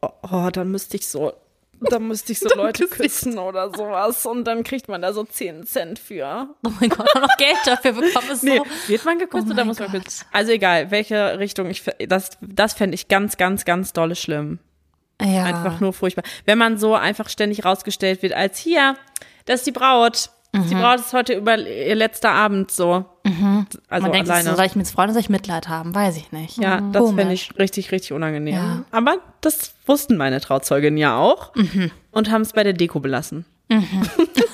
[0.00, 1.32] oh, dann müsste ich so,
[1.80, 4.24] dann müsste ich so Leute küssen oder sowas.
[4.26, 6.48] Und dann kriegt man da so 10 Cent für.
[6.66, 8.64] Oh mein Gott, auch noch Geld dafür bekommen ist Nee, so.
[8.88, 10.04] wird man geküsst Oh oder muss man Gott.
[10.04, 10.24] küssen?
[10.32, 14.58] Also egal, welche Richtung ich, das, das fände ich ganz, ganz, ganz dolle schlimm.
[15.20, 15.44] Ja.
[15.44, 16.22] Einfach nur furchtbar.
[16.44, 18.96] Wenn man so einfach ständig rausgestellt wird als hier,
[19.46, 20.30] das ist die Braut.
[20.54, 20.80] Die Mhm.
[20.80, 23.04] Braut ist heute über ihr letzter Abend so.
[23.88, 24.50] Also man denkt, alleine.
[24.50, 25.94] so, soll ich mit Freunden, soll ich Mitleid haben?
[25.94, 26.56] Weiß ich nicht.
[26.58, 27.16] ja, das Komisch.
[27.16, 28.54] fände ich richtig, richtig unangenehm.
[28.54, 28.84] Ja.
[28.90, 31.90] Aber das wussten meine Trauzeuginnen ja auch Mhm.
[32.10, 33.44] und haben es bei der Deko belassen.
[33.70, 33.86] Haben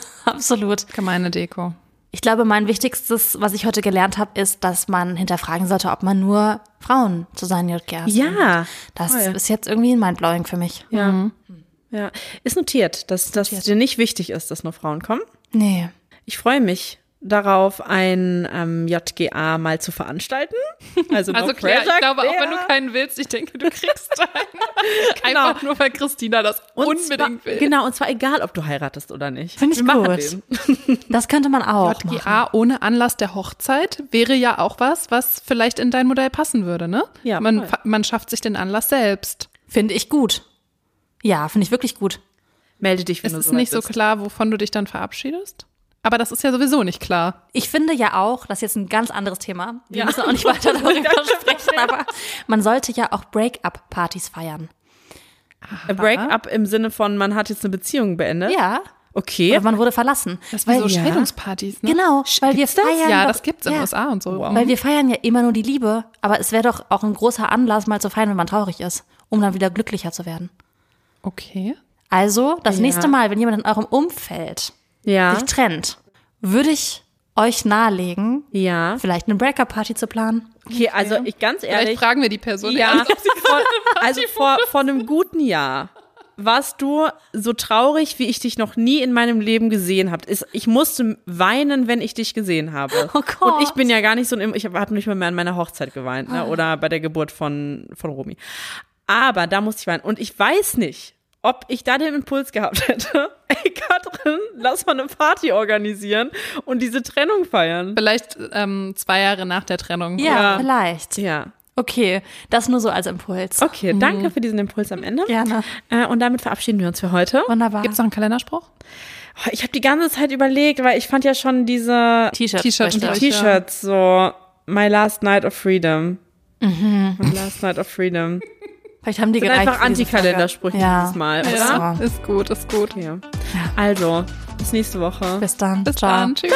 [0.25, 0.87] Absolut.
[0.93, 1.75] Gemeine Deko.
[2.11, 6.03] Ich glaube, mein wichtigstes, was ich heute gelernt habe, ist, dass man hinterfragen sollte, ob
[6.05, 8.67] man nur Frauen zu seinen JGAs Ja.
[8.95, 9.35] Das voll.
[9.35, 10.87] ist jetzt irgendwie ein Mindblowing für mich.
[10.91, 11.31] Ja.
[11.91, 12.11] ja.
[12.45, 15.23] Ist notiert, dass das dir nicht wichtig ist, dass nur Frauen kommen.
[15.53, 15.89] Nee.
[16.25, 20.55] Ich freue mich darauf, ein ähm, JGA mal zu veranstalten.
[21.13, 23.69] Also, no Also Claire, pressure, ich glaube, auch wenn du keinen willst, ich denke, du
[23.71, 24.13] kriegst
[25.23, 25.37] einen.
[25.37, 27.59] Einfach nur, weil Christina das Und unbedingt zwar, will.
[27.59, 29.59] Genau, und zwar egal, ob du heiratest oder nicht.
[29.59, 30.43] Finde ich Wir machen gut.
[30.89, 30.99] den.
[31.09, 32.13] Das könnte man auch machen.
[32.13, 36.67] JGA ohne Anlass der Hochzeit wäre ja auch was, was vielleicht in dein Modell passen
[36.67, 37.05] würde, ne?
[37.23, 39.49] Ja, man, man schafft sich den Anlass selbst.
[39.67, 40.43] Finde ich gut.
[41.23, 42.21] Ja, finde ich wirklich gut.
[42.79, 43.89] Melde dich, wenn Es du ist soweit nicht so bist.
[43.93, 45.67] klar, wovon du dich dann verabschiedest.
[46.05, 47.43] Aber das ist ja sowieso nicht klar.
[47.53, 49.77] Ich finde ja auch, das ist jetzt ein ganz anderes Thema.
[49.89, 50.05] Wir Ja.
[50.05, 50.93] müssen auch nicht weiter darüber
[51.41, 52.05] sprechen, aber
[52.47, 54.69] man sollte ja auch Break-up-Partys feiern.
[55.89, 58.53] A Break-up im Sinne von, man hat jetzt eine Beziehung beendet.
[58.53, 58.81] Ja.
[59.17, 59.53] Okay.
[59.53, 60.39] Oder man wurde verlassen.
[60.51, 61.03] Das ist wie so ja.
[61.05, 61.91] Scheidungspartys, ne?
[61.93, 62.85] Genau, weil wir Gibt's das?
[62.85, 63.09] feiern.
[63.11, 63.81] Ja, doch- das gibt's in den ja.
[63.83, 64.41] USA und so.
[64.41, 67.51] Weil wir feiern ja immer nur die Liebe, aber es wäre doch auch ein großer
[67.51, 70.51] Anlass, mal zu feiern, wenn man traurig ist, um dann wieder glücklicher zu werden.
[71.23, 71.77] Okay.
[72.11, 72.83] Also, das Ja.
[72.83, 74.73] nächste Mal, wenn jemand in eurem Umfeld
[75.05, 75.35] Ja.
[75.37, 75.99] sich trennt,
[76.41, 77.03] würde ich
[77.37, 78.97] euch nahelegen, Ja.
[78.99, 80.49] vielleicht eine Breakup-Party zu planen.
[80.67, 81.99] Okay, also ich ganz Vielleicht ehrlich.
[81.99, 83.61] fragen wir die Person Ja, ernst, ob sie vor,
[84.01, 85.91] also vor, vor einem guten Jahr
[86.37, 90.25] warst du so traurig, wie ich dich noch nie in meinem Leben gesehen habe.
[90.53, 93.09] Ich musste weinen, wenn ich dich gesehen habe.
[93.15, 93.53] Oh Gott.
[93.55, 95.55] Und ich bin ja gar nicht so ein, ich habe nicht mal mehr an meiner
[95.55, 96.47] Hochzeit geweint, ne?
[96.47, 98.37] oder bei der Geburt von, von Romy.
[99.07, 100.03] Aber da musste ich weinen.
[100.03, 101.14] Und ich weiß nicht,
[101.45, 106.31] ob ich da den Impuls gehabt hätte, ey Katrin, lass mal eine Party organisieren
[106.65, 107.95] und diese Trennung feiern.
[107.97, 110.19] Vielleicht ähm, zwei Jahre nach der Trennung.
[110.19, 110.25] Ja,
[110.55, 110.59] Ja.
[110.59, 111.19] vielleicht.
[111.19, 111.47] Ja.
[111.77, 113.61] Okay, das nur so als Impuls.
[113.61, 115.25] Okay, danke für diesen Impuls am Ende.
[115.27, 115.63] Gerne.
[115.91, 117.43] Äh, und damit verabschieden wir uns für heute.
[117.49, 117.83] Wunderbar.
[117.83, 118.63] Gibt es noch einen Kalenderspruch?
[119.45, 122.63] Oh, Ich habe die ganze Zeit überlegt, weil ich fand ja schon diese T-Shirt.
[122.63, 123.13] T-Shirt- die Ja.
[123.13, 124.31] T-Shirts so
[124.67, 126.19] My Last Night of Freedom.
[126.61, 128.41] My Last Night of Freedom.
[129.05, 129.69] Vielleicht haben die Sind gereicht.
[129.69, 130.79] einfach Antikalendersprüche.
[130.79, 131.03] Ja.
[131.03, 131.57] dieses Mal, oder?
[131.57, 131.93] Ja.
[132.01, 132.91] Ist gut, ist gut.
[132.97, 133.19] Okay.
[133.77, 134.25] Also,
[134.59, 135.39] bis nächste Woche.
[135.41, 135.85] Bis dann.
[135.85, 136.11] Bis Ciao.
[136.11, 136.35] dann.
[136.35, 136.53] Tschüss.